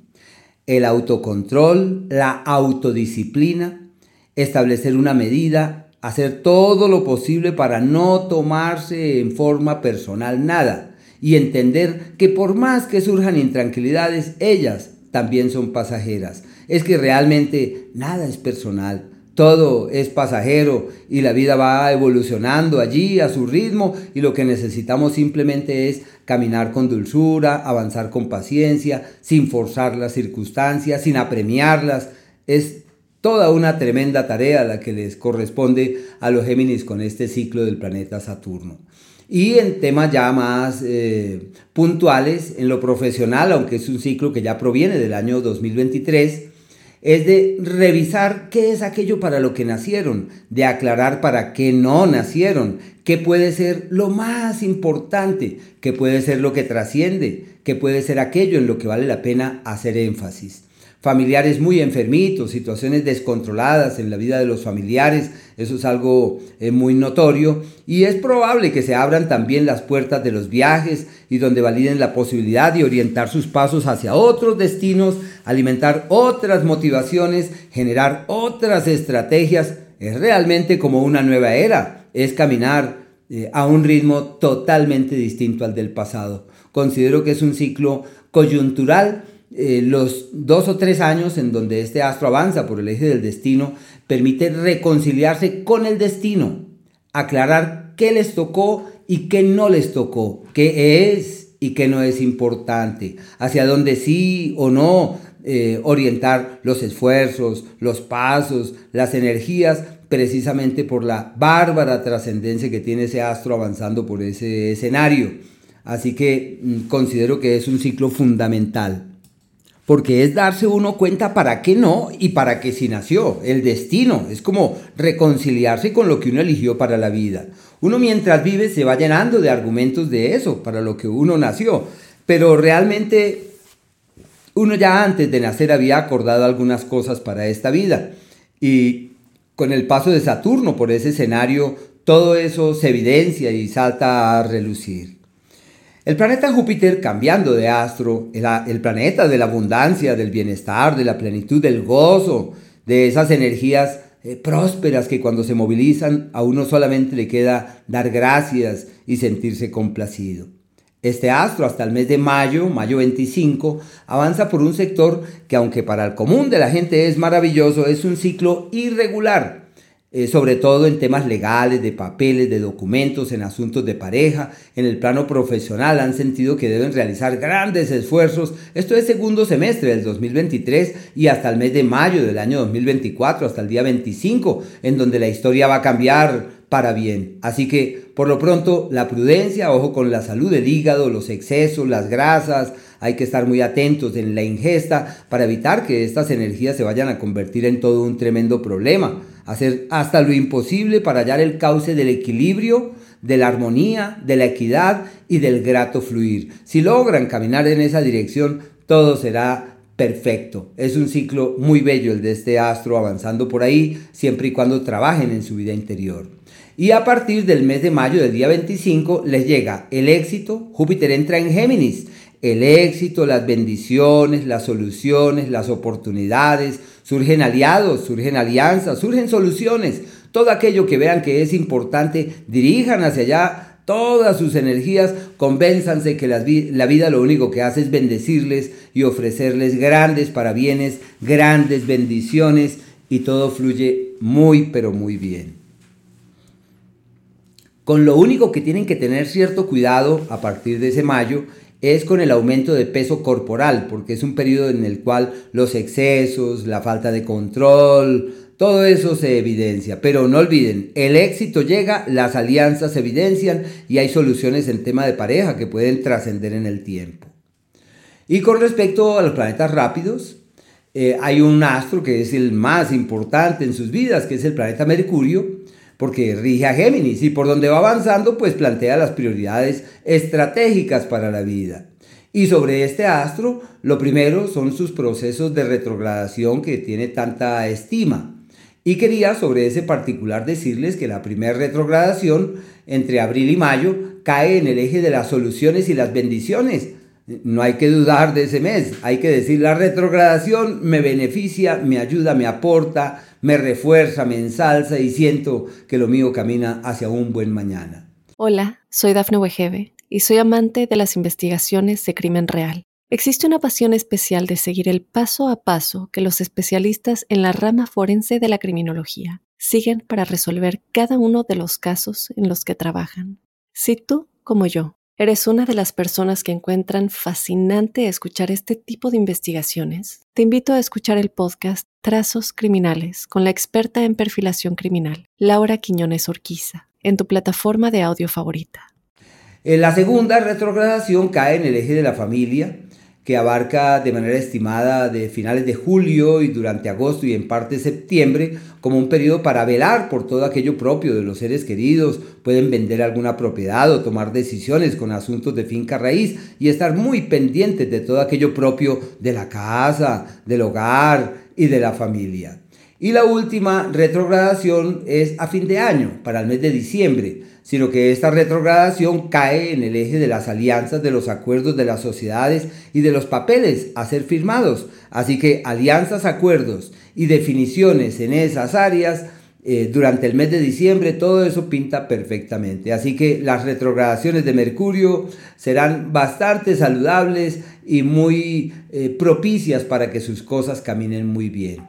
El 0.65 0.87
autocontrol, 0.87 2.07
la 2.09 2.31
autodisciplina, 2.31 3.91
establecer 4.35 4.97
una 4.97 5.13
medida, 5.13 5.91
hacer 6.01 6.41
todo 6.41 6.89
lo 6.89 7.05
posible 7.05 7.53
para 7.53 7.83
no 7.83 8.21
tomarse 8.21 9.21
en 9.21 9.33
forma 9.33 9.83
personal 9.83 10.47
nada 10.47 10.97
y 11.21 11.37
entender 11.37 12.15
que 12.17 12.31
por 12.31 12.55
más 12.55 12.87
que 12.87 13.03
surjan 13.03 13.37
intranquilidades, 13.37 14.37
ellas 14.41 14.93
también 15.11 15.51
son 15.51 15.75
pasajeras. 15.75 16.45
Es 16.69 16.85
que 16.85 16.97
realmente 16.97 17.91
nada 17.93 18.27
es 18.27 18.39
personal. 18.39 19.12
Todo 19.35 19.89
es 19.89 20.11
pasajero 20.11 20.89
y 21.09 21.23
la 21.23 21.33
vida 21.33 21.57
va 21.57 21.91
evolucionando 21.91 22.81
allí 22.81 23.21
a 23.21 23.31
su 23.31 23.47
ritmo 23.47 23.95
y 24.15 24.21
lo 24.21 24.35
que 24.35 24.45
necesitamos 24.45 25.15
simplemente 25.15 25.89
es 25.89 26.03
caminar 26.27 26.73
con 26.73 26.91
dulzura, 26.91 27.57
avanzar 27.57 28.11
con 28.11 28.29
paciencia, 28.29 29.11
sin 29.23 29.49
forzar 29.49 29.97
las 29.97 30.13
circunstancias, 30.13 31.03
sin 31.03 31.17
apremiarlas. 31.17 32.11
Es 32.47 32.83
toda 33.23 33.51
una 33.51 33.79
tremenda 33.79 34.27
tarea 34.27 34.65
la 34.65 34.81
que 34.81 34.93
les 34.93 35.17
corresponde 35.17 36.05
a 36.21 36.31
los 36.31 36.45
Géminis 36.45 36.85
con 36.85 37.01
este 37.01 37.27
ciclo 37.27 37.65
del 37.65 37.79
planeta 37.79 38.21
Saturno. 38.21 38.81
Y 39.31 39.55
en 39.55 39.81
temas 39.81 40.13
ya 40.13 40.31
más 40.33 40.83
eh, 40.85 41.53
puntuales, 41.73 42.57
en 42.59 42.69
lo 42.69 42.81
profesional, 42.81 43.53
aunque 43.53 43.77
es 43.77 43.89
un 43.89 43.99
ciclo 43.99 44.31
que 44.31 44.43
ya 44.43 44.59
proviene 44.59 44.99
del 44.99 45.15
año 45.15 45.41
2023, 45.41 46.52
es 47.03 47.27
de 47.27 47.57
revisar 47.61 48.49
qué 48.49 48.71
es 48.71 48.81
aquello 48.81 49.19
para 49.19 49.41
lo 49.41 49.55
que 49.55 49.65
nacieron, 49.65 50.29
de 50.51 50.65
aclarar 50.65 51.21
para 51.21 51.53
qué 51.53 51.73
no 51.73 52.07
nacieron, 52.07 52.79
qué 53.03 53.19
puede 53.19 53.51
ser 53.51 53.89
lo 53.91 54.09
más 54.09 54.63
importante, 54.63 55.59
qué 55.81 55.93
puede 55.93 56.23
ser 56.23 56.41
lo 56.41 56.53
que 56.53 56.63
trasciende, 56.63 57.45
qué 57.65 57.75
puede 57.75 58.03
ser 58.03 58.21
aquello 58.21 58.59
en 58.59 58.69
lo 58.69 58.79
que 58.79 58.87
vale 58.87 59.07
la 59.07 59.21
pena 59.21 59.61
hacer 59.65 59.97
énfasis. 59.97 60.63
Familiares 61.01 61.59
muy 61.59 61.81
enfermitos, 61.81 62.53
situaciones 62.53 63.05
descontroladas 63.05 63.99
en 63.99 64.09
la 64.09 64.17
vida 64.17 64.39
de 64.39 64.47
los 64.47 64.63
familiares, 64.63 65.31
eso 65.57 65.75
es 65.75 65.85
algo 65.85 66.39
eh, 66.61 66.71
muy 66.71 66.95
notorio 66.95 67.65
y 67.89 68.05
es 68.05 68.15
probable 68.15 68.71
que 68.71 68.83
se 68.83 68.95
abran 68.95 69.29
también 69.29 69.67
las 69.67 69.83
puertas 69.83 70.23
de 70.23 70.31
los 70.31 70.49
viajes 70.49 71.09
y 71.33 71.39
donde 71.39 71.63
validen 71.63 71.99
la 71.99 72.13
posibilidad 72.13 72.75
de 72.75 72.85
orientar 72.85 73.31
sus 73.31 73.47
pasos 73.47 73.87
hacia 73.87 74.15
otros 74.15 74.59
destinos, 74.59 75.17
alimentar 75.47 76.05
otras 76.11 76.63
motivaciones, 76.63 77.51
generar 77.71 78.25
otras 78.27 78.87
estrategias. 78.87 79.79
Es 79.99 80.21
realmente 80.21 80.79
como 80.79 81.03
una 81.03 81.23
nueva 81.23 81.55
era, 81.55 82.05
es 82.13 82.35
caminar 82.35 83.07
eh, 83.31 83.49
a 83.55 83.67
un 83.67 83.83
ritmo 83.83 84.25
totalmente 84.25 85.15
distinto 85.15 85.65
al 85.65 85.75
del 85.75 85.89
pasado. 85.89 86.49
Considero 86.71 87.25
que 87.25 87.31
es 87.31 87.41
un 87.41 87.55
ciclo 87.55 88.03
coyuntural 88.31 89.25
eh, 89.57 89.81
los 89.83 90.29
dos 90.35 90.69
o 90.69 90.77
tres 90.77 91.01
años 91.01 91.39
en 91.39 91.51
donde 91.51 91.81
este 91.81 92.03
astro 92.03 92.29
avanza 92.29 92.67
por 92.67 92.79
el 92.79 92.89
eje 92.89 93.09
del 93.09 93.23
destino 93.23 93.73
permite 94.07 94.51
reconciliarse 94.51 95.65
con 95.65 95.87
el 95.87 95.97
destino, 95.97 96.67
aclarar 97.15 97.95
qué 97.97 98.13
les 98.13 98.35
tocó 98.35 98.92
y 99.07 99.29
qué 99.29 99.43
no 99.43 99.69
les 99.69 99.93
tocó, 99.93 100.45
qué 100.53 101.13
es 101.13 101.55
y 101.61 101.71
qué 101.71 101.89
no 101.89 102.03
es 102.03 102.21
importante, 102.21 103.17
hacia 103.39 103.67
dónde 103.67 103.97
sí 103.97 104.55
o 104.57 104.71
no 104.71 105.19
eh, 105.45 105.81
orientar 105.85 106.61
los 106.63 106.83
esfuerzos, 106.83 107.65
los 107.79 108.01
pasos, 108.01 108.75
las 108.93 109.15
energías, 109.15 109.85
precisamente 110.09 110.85
por 110.85 111.05
la 111.05 111.35
bárbara 111.37 112.03
trascendencia 112.03 112.71
que 112.71 112.81
tiene 112.81 113.05
ese 113.05 113.23
astro 113.23 113.55
avanzando 113.55 114.05
por 114.05 114.23
ese 114.23 114.73
escenario. 114.73 115.33
Así 115.85 116.15
que 116.15 116.61
mm, 116.63 116.89
considero 116.89 117.41
que 117.41 117.57
es 117.57 117.69
un 117.69 117.79
ciclo 117.79 118.11
fundamental 118.11 119.12
porque 119.87 120.23
es 120.23 120.35
darse 120.35 120.67
uno 120.67 120.97
cuenta 120.97 121.35
para 121.35 121.61
qué 121.61 121.75
no 121.75 122.11
y 122.17 122.31
para 122.31 122.61
qué 122.61 122.73
sí 122.73 122.89
nació, 122.89 123.41
el 123.45 123.65
destino, 123.65 124.27
es 124.31 124.41
como 124.41 124.79
reconciliarse 124.97 125.93
con 125.93 126.09
lo 126.09 126.21
que 126.21 126.31
uno 126.31 126.41
eligió 126.41 126.79
para 126.79 126.97
la 126.97 127.11
vida. 127.11 127.47
Uno 127.81 127.99
mientras 127.99 128.45
vive 128.45 128.69
se 128.69 128.85
va 128.85 128.97
llenando 128.97 129.41
de 129.41 129.51
argumentos 129.51 130.09
de 130.09 130.35
eso, 130.35 130.63
para 130.63 130.81
lo 130.81 130.97
que 130.97 131.09
uno 131.09 131.37
nació, 131.37 131.85
pero 132.27 132.57
realmente 132.57 133.51
uno 134.55 134.77
ya 134.77 135.03
antes 135.03 135.31
de 135.31 135.41
nacer 135.41 135.73
había 135.73 135.99
acordado 135.99 136.45
algunas 136.45 136.85
cosas 136.85 137.21
para 137.21 137.49
esta 137.49 137.71
vida 137.71 138.13
y 138.61 139.13
con 139.57 139.73
el 139.73 139.87
paso 139.87 140.11
de 140.11 140.21
Saturno 140.21 140.77
por 140.77 140.93
ese 140.93 141.11
escenario, 141.11 141.77
todo 142.05 142.37
eso 142.37 142.75
se 142.75 142.91
evidencia 142.91 143.51
y 143.51 143.69
salta 143.69 144.39
a 144.39 144.43
relucir. 144.45 145.22
El 146.05 146.17
planeta 146.17 146.53
Júpiter 146.53 147.01
cambiando 147.01 147.53
de 147.53 147.69
astro, 147.69 148.29
el, 148.33 148.81
planeta 148.81 149.29
de 149.29 149.39
la 149.39 149.45
abundancia, 149.45 150.17
del 150.17 150.33
bienestar, 150.33 150.97
de 150.97 151.05
la 151.05 151.17
plenitud, 151.17 151.63
del 151.63 151.85
gozo, 151.85 152.55
de 152.85 153.07
esas 153.07 153.31
energías 153.31 154.01
eh, 154.25 154.35
prósperas 154.35 155.07
que 155.07 155.21
cuando 155.21 155.45
se 155.45 155.55
movilizan 155.55 156.31
a 156.33 156.43
uno 156.43 156.65
solamente 156.65 157.15
le 157.15 157.29
queda 157.29 157.85
dar 157.87 158.11
gracias 158.11 158.89
y 159.07 159.19
sentirse 159.19 159.71
complacido. 159.71 160.49
Este 161.03 161.31
astro 161.31 161.67
hasta 161.67 161.85
el 161.85 161.93
mes 161.93 162.09
de 162.09 162.19
mayo, 162.19 162.69
mayo 162.69 162.97
25, 162.97 163.79
avanza 164.09 164.49
por 164.49 164.61
un 164.61 164.75
sector 164.75 165.23
que 165.47 165.55
aunque 165.55 165.85
para 165.85 166.05
el 166.05 166.15
común 166.17 166.51
de 166.51 166.59
la 166.59 166.71
gente 166.71 167.07
es 167.07 167.17
maravilloso, 167.17 167.87
es 167.87 168.05
un 168.05 168.17
ciclo 168.17 168.69
irregular 168.73 169.62
eh, 170.15 170.27
sobre 170.27 170.57
todo 170.57 170.87
en 170.87 170.99
temas 170.99 171.27
legales, 171.27 171.83
de 171.83 171.91
papeles, 171.91 172.51
de 172.51 172.61
documentos, 172.61 173.33
en 173.33 173.43
asuntos 173.43 173.85
de 173.87 173.95
pareja, 173.95 174.53
en 174.77 174.85
el 174.85 174.99
plano 174.99 175.27
profesional, 175.27 176.01
han 176.01 176.13
sentido 176.13 176.57
que 176.57 176.69
deben 176.69 176.93
realizar 176.93 177.39
grandes 177.39 177.91
esfuerzos. 177.91 178.53
Esto 178.75 178.95
es 178.95 179.07
segundo 179.07 179.47
semestre 179.47 179.89
del 179.89 180.05
2023 180.05 180.95
y 181.17 181.29
hasta 181.29 181.49
el 181.49 181.57
mes 181.57 181.73
de 181.73 181.83
mayo 181.83 182.25
del 182.27 182.39
año 182.39 182.59
2024, 182.61 183.47
hasta 183.47 183.63
el 183.63 183.69
día 183.69 183.83
25, 183.83 184.63
en 184.83 184.99
donde 184.99 185.19
la 185.19 185.29
historia 185.29 185.67
va 185.67 185.77
a 185.77 185.83
cambiar 185.83 186.62
para 186.73 186.95
bien. 186.95 187.37
Así 187.43 187.69
que, 187.69 188.03
por 188.15 188.29
lo 188.29 188.39
pronto, 188.39 188.89
la 188.91 189.07
prudencia, 189.07 189.73
ojo 189.73 189.93
con 189.93 190.11
la 190.11 190.23
salud 190.23 190.51
del 190.51 190.67
hígado, 190.67 191.11
los 191.11 191.29
excesos, 191.29 191.87
las 191.87 192.09
grasas, 192.09 192.73
hay 192.99 193.15
que 193.15 193.25
estar 193.25 193.47
muy 193.47 193.61
atentos 193.61 194.17
en 194.17 194.35
la 194.35 194.43
ingesta 194.43 195.19
para 195.29 195.45
evitar 195.45 195.87
que 195.87 196.03
estas 196.03 196.31
energías 196.31 196.75
se 196.79 196.83
vayan 196.83 197.11
a 197.11 197.19
convertir 197.19 197.67
en 197.67 197.79
todo 197.79 198.03
un 198.05 198.17
tremendo 198.17 198.63
problema 198.63 199.21
hacer 199.45 199.87
hasta 199.91 200.23
lo 200.23 200.33
imposible 200.33 201.03
para 201.03 201.21
hallar 201.21 201.41
el 201.41 201.59
cauce 201.59 201.95
del 201.95 202.09
equilibrio, 202.09 202.93
de 203.21 203.37
la 203.37 203.49
armonía, 203.49 204.23
de 204.25 204.37
la 204.37 204.47
equidad 204.47 205.05
y 205.29 205.41
del 205.41 205.63
grato 205.63 206.01
fluir. 206.01 206.53
Si 206.65 206.81
logran 206.81 207.27
caminar 207.27 207.67
en 207.69 207.83
esa 207.83 208.01
dirección, 208.01 208.61
todo 208.87 209.19
será 209.19 209.77
perfecto. 209.97 210.73
Es 210.77 210.97
un 210.97 211.09
ciclo 211.09 211.55
muy 211.59 211.81
bello 211.81 212.13
el 212.13 212.23
de 212.23 212.33
este 212.33 212.59
astro 212.59 212.99
avanzando 212.99 213.49
por 213.49 213.63
ahí, 213.63 214.03
siempre 214.13 214.49
y 214.49 214.53
cuando 214.53 214.83
trabajen 214.83 215.31
en 215.31 215.43
su 215.43 215.57
vida 215.57 215.73
interior. 215.73 216.42
Y 216.77 216.93
a 216.93 217.05
partir 217.05 217.45
del 217.45 217.65
mes 217.65 217.83
de 217.83 217.91
mayo 217.91 218.21
del 218.23 218.33
día 218.33 218.49
25 218.49 219.25
les 219.27 219.47
llega 219.47 219.89
el 219.91 220.09
éxito, 220.09 220.71
Júpiter 220.73 221.11
entra 221.11 221.39
en 221.39 221.53
Géminis, 221.53 222.07
el 222.41 222.63
éxito, 222.63 223.25
las 223.25 223.47
bendiciones, 223.47 224.47
las 224.47 224.65
soluciones, 224.65 225.49
las 225.49 225.69
oportunidades, 225.69 226.81
surgen 227.03 227.43
aliados, 227.43 228.05
surgen 228.05 228.37
alianzas, 228.37 228.99
surgen 228.99 229.29
soluciones. 229.29 230.03
Todo 230.33 230.51
aquello 230.51 230.87
que 230.87 230.99
vean 230.99 231.23
que 231.23 231.43
es 231.43 231.53
importante, 231.53 232.33
dirijan 232.49 233.05
hacia 233.05 233.23
allá 233.23 233.79
todas 233.85 234.39
sus 234.39 234.55
energías, 234.55 235.13
convénzanse 235.37 236.17
que 236.17 236.27
la 236.27 236.39
vida 236.87 237.11
lo 237.11 237.21
único 237.21 237.51
que 237.51 237.63
hace 237.63 237.83
es 237.83 237.91
bendecirles 237.91 238.71
y 238.95 239.03
ofrecerles 239.03 239.79
grandes 239.79 240.31
parabienes, 240.31 240.99
grandes 241.21 241.87
bendiciones 241.87 242.79
y 243.09 243.21
todo 243.21 243.51
fluye 243.51 244.15
muy 244.21 244.71
pero 244.73 244.93
muy 244.93 245.17
bien. 245.17 245.62
Con 247.85 248.05
lo 248.05 248.17
único 248.17 248.53
que 248.53 248.61
tienen 248.61 248.87
que 248.87 248.95
tener 248.95 249.27
cierto 249.27 249.67
cuidado 249.67 250.25
a 250.29 250.41
partir 250.41 250.79
de 250.79 250.89
ese 250.89 251.03
mayo 251.03 251.45
es 251.81 252.05
con 252.05 252.21
el 252.21 252.31
aumento 252.31 252.75
de 252.75 252.87
peso 252.87 253.25
corporal, 253.25 253.89
porque 253.91 254.13
es 254.13 254.23
un 254.23 254.37
periodo 254.37 254.71
en 254.71 254.85
el 254.85 255.01
cual 255.01 255.33
los 255.53 255.75
excesos, 255.75 256.65
la 256.69 256.81
falta 256.81 257.11
de 257.11 257.25
control, 257.25 258.33
todo 258.57 258.85
eso 258.85 259.17
se 259.17 259.37
evidencia. 259.39 260.01
Pero 260.01 260.29
no 260.29 260.39
olviden, 260.39 260.93
el 260.95 261.17
éxito 261.17 261.63
llega, 261.63 262.05
las 262.07 262.37
alianzas 262.37 262.93
se 262.93 263.01
evidencian 263.01 263.65
y 263.89 263.99
hay 263.99 264.09
soluciones 264.09 264.69
en 264.69 264.85
tema 264.85 265.05
de 265.05 265.15
pareja 265.15 265.57
que 265.57 265.67
pueden 265.67 266.05
trascender 266.05 266.53
en 266.53 266.67
el 266.67 266.85
tiempo. 266.85 267.27
Y 268.29 268.43
con 268.43 268.61
respecto 268.61 269.19
a 269.19 269.23
los 269.23 269.33
planetas 269.33 269.73
rápidos, 269.73 270.37
eh, 270.95 271.17
hay 271.21 271.41
un 271.41 271.61
astro 271.65 272.05
que 272.05 272.21
es 272.21 272.33
el 272.33 272.53
más 272.53 272.93
importante 272.93 273.65
en 273.65 273.73
sus 273.73 273.91
vidas, 273.91 274.27
que 274.27 274.37
es 274.37 274.45
el 274.45 274.55
planeta 274.55 274.87
Mercurio, 274.87 275.62
porque 276.03 276.35
rige 276.35 276.67
a 276.67 276.75
Géminis 276.75 277.23
y 277.23 277.31
por 277.31 277.47
donde 277.47 277.69
va 277.69 277.79
avanzando 277.79 278.37
pues 278.37 278.55
plantea 278.55 278.97
las 278.97 279.13
prioridades 279.13 279.85
estratégicas 280.05 281.07
para 281.07 281.31
la 281.31 281.43
vida. 281.43 281.91
Y 282.33 282.49
sobre 282.49 282.83
este 282.83 283.07
astro, 283.07 283.63
lo 283.83 283.99
primero 283.99 284.49
son 284.49 284.77
sus 284.77 284.91
procesos 284.91 285.55
de 285.55 285.63
retrogradación 285.63 286.61
que 286.61 286.79
tiene 286.79 287.07
tanta 287.07 287.69
estima. 287.69 288.35
Y 288.83 288.97
quería 288.97 289.37
sobre 289.37 289.69
ese 289.69 289.85
particular 289.85 290.45
decirles 290.45 290.97
que 290.97 291.07
la 291.07 291.23
primera 291.23 291.53
retrogradación 291.53 292.55
entre 292.89 293.21
abril 293.21 293.51
y 293.51 293.57
mayo 293.57 293.95
cae 294.25 294.59
en 294.59 294.67
el 294.67 294.81
eje 294.81 295.03
de 295.03 295.11
las 295.11 295.29
soluciones 295.29 295.89
y 295.89 295.95
las 295.95 296.13
bendiciones. 296.13 296.89
No 297.45 297.63
hay 297.63 297.75
que 297.75 297.89
dudar 297.89 298.35
de 298.35 298.43
ese 298.43 298.59
mes, 298.59 298.95
hay 299.03 299.19
que 299.19 299.31
decir 299.31 299.61
la 299.61 299.77
retrogradación 299.77 300.81
me 300.83 301.01
beneficia, 301.01 301.77
me 301.77 302.01
ayuda, 302.01 302.35
me 302.35 302.49
aporta, 302.49 303.23
me 303.43 303.59
refuerza, 303.59 304.25
me 304.25 304.39
ensalza 304.39 304.99
y 304.99 305.11
siento 305.11 305.67
que 305.89 305.99
lo 305.99 306.09
mío 306.09 306.33
camina 306.33 306.81
hacia 306.85 307.09
un 307.09 307.33
buen 307.33 307.53
mañana. 307.53 308.09
Hola, 308.39 308.81
soy 308.89 309.13
Dafne 309.13 309.37
Wegebe 309.37 309.95
y 310.09 310.21
soy 310.21 310.39
amante 310.39 310.87
de 310.87 310.97
las 310.97 311.17
investigaciones 311.17 312.05
de 312.07 312.15
crimen 312.15 312.49
real. 312.49 312.85
Existe 313.11 313.47
una 313.47 313.59
pasión 313.59 313.93
especial 313.93 314.47
de 314.47 314.57
seguir 314.57 314.89
el 314.89 315.03
paso 315.03 315.49
a 315.49 315.63
paso 315.65 316.09
que 316.13 316.23
los 316.23 316.41
especialistas 316.41 317.27
en 317.29 317.43
la 317.43 317.53
rama 317.53 317.87
forense 317.87 318.39
de 318.39 318.49
la 318.49 318.59
criminología 318.59 319.43
siguen 319.59 320.05
para 320.07 320.25
resolver 320.25 320.81
cada 320.93 321.19
uno 321.19 321.43
de 321.43 321.57
los 321.57 321.79
casos 321.79 322.33
en 322.37 322.49
los 322.49 322.65
que 322.65 322.75
trabajan. 322.75 323.41
Si 323.75 323.97
tú, 323.97 324.29
como 324.45 324.67
yo, 324.67 324.97
eres 325.23 325.47
una 325.47 325.65
de 325.67 325.75
las 325.75 325.93
personas 325.93 326.43
que 326.43 326.51
encuentran 326.51 327.09
fascinante 327.09 328.09
escuchar 328.09 328.51
este 328.51 328.75
tipo 328.75 329.09
de 329.11 329.17
investigaciones, 329.17 330.27
te 330.35 330.43
invito 330.43 330.73
a 330.73 330.81
escuchar 330.81 331.17
el 331.17 331.31
podcast 331.31 331.87
Trazos 332.01 332.53
Criminales 332.53 333.29
con 333.29 333.45
la 333.45 333.51
experta 333.51 334.03
en 334.03 334.17
perfilación 334.17 334.75
criminal, 334.75 335.27
Laura 335.39 335.79
Quiñones 335.79 336.29
Orquiza, 336.29 336.89
en 337.05 337.17
tu 337.17 337.29
plataforma 337.29 337.93
de 337.93 338.03
audio 338.03 338.29
favorita. 338.29 338.89
En 339.63 339.81
la 339.81 339.95
segunda 339.95 340.41
retrogradación 340.41 341.29
cae 341.29 341.55
en 341.55 341.67
el 341.67 341.77
eje 341.77 341.95
de 341.95 342.03
la 342.03 342.15
familia, 342.15 342.81
que 343.25 343.37
abarca 343.37 344.01
de 344.01 344.13
manera 344.13 344.37
estimada 344.37 345.09
de 345.09 345.29
finales 345.29 345.65
de 345.65 345.75
julio 345.75 346.43
y 346.43 346.49
durante 346.49 346.89
agosto 346.89 347.25
y 347.25 347.35
en 347.35 347.47
parte 347.47 347.79
septiembre 347.79 348.59
como 348.81 348.99
un 348.99 349.09
periodo 349.09 349.43
para 349.43 349.65
velar 349.65 350.09
por 350.09 350.27
todo 350.27 350.45
aquello 350.45 350.77
propio 350.77 351.15
de 351.15 351.23
los 351.23 351.39
seres 351.39 351.65
queridos, 351.65 352.19
pueden 352.43 352.71
vender 352.71 353.01
alguna 353.01 353.37
propiedad 353.37 353.93
o 353.93 354.01
tomar 354.01 354.33
decisiones 354.33 354.97
con 354.97 355.13
asuntos 355.13 355.55
de 355.55 355.65
finca 355.65 355.99
raíz 355.99 356.37
y 356.59 356.69
estar 356.69 356.97
muy 356.97 357.23
pendientes 357.23 357.89
de 357.89 358.01
todo 358.01 358.21
aquello 358.21 358.55
propio 358.55 358.99
de 359.21 359.33
la 359.33 359.49
casa, 359.49 360.43
del 360.45 360.63
hogar 360.63 361.35
y 361.55 361.67
de 361.67 361.79
la 361.79 361.93
familia. 361.93 362.61
Y 363.03 363.13
la 363.13 363.25
última 363.25 363.91
retrogradación 363.93 365.03
es 365.07 365.35
a 365.39 365.49
fin 365.49 365.69
de 365.69 365.79
año, 365.79 366.21
para 366.25 366.41
el 366.41 366.47
mes 366.47 366.63
de 366.63 366.71
diciembre 366.71 367.43
sino 367.63 367.91
que 367.91 368.11
esta 368.11 368.31
retrogradación 368.31 369.29
cae 369.29 369.73
en 369.73 369.83
el 369.83 369.95
eje 369.95 370.19
de 370.19 370.27
las 370.27 370.49
alianzas, 370.49 371.03
de 371.03 371.11
los 371.11 371.29
acuerdos 371.29 371.77
de 371.77 371.85
las 371.85 372.01
sociedades 372.01 372.69
y 372.93 373.01
de 373.03 373.13
los 373.13 373.27
papeles 373.27 373.89
a 373.95 374.05
ser 374.05 374.25
firmados. 374.25 374.87
Así 375.11 375.39
que 375.39 375.63
alianzas, 375.65 376.25
acuerdos 376.25 376.93
y 377.15 377.27
definiciones 377.27 378.21
en 378.21 378.33
esas 378.33 378.75
áreas 378.75 379.27
eh, 379.65 379.89
durante 379.93 380.27
el 380.27 380.35
mes 380.35 380.51
de 380.51 380.59
diciembre, 380.59 381.13
todo 381.13 381.45
eso 381.45 381.71
pinta 381.71 382.09
perfectamente. 382.09 382.93
Así 382.93 383.15
que 383.15 383.39
las 383.41 383.65
retrogradaciones 383.65 384.45
de 384.45 384.53
Mercurio 384.55 385.29
serán 385.57 386.13
bastante 386.13 386.75
saludables 386.75 387.61
y 387.87 388.03
muy 388.03 388.73
eh, 388.91 389.15
propicias 389.17 389.85
para 389.85 390.11
que 390.11 390.19
sus 390.19 390.43
cosas 390.43 390.81
caminen 390.81 391.29
muy 391.29 391.49
bien. 391.49 391.83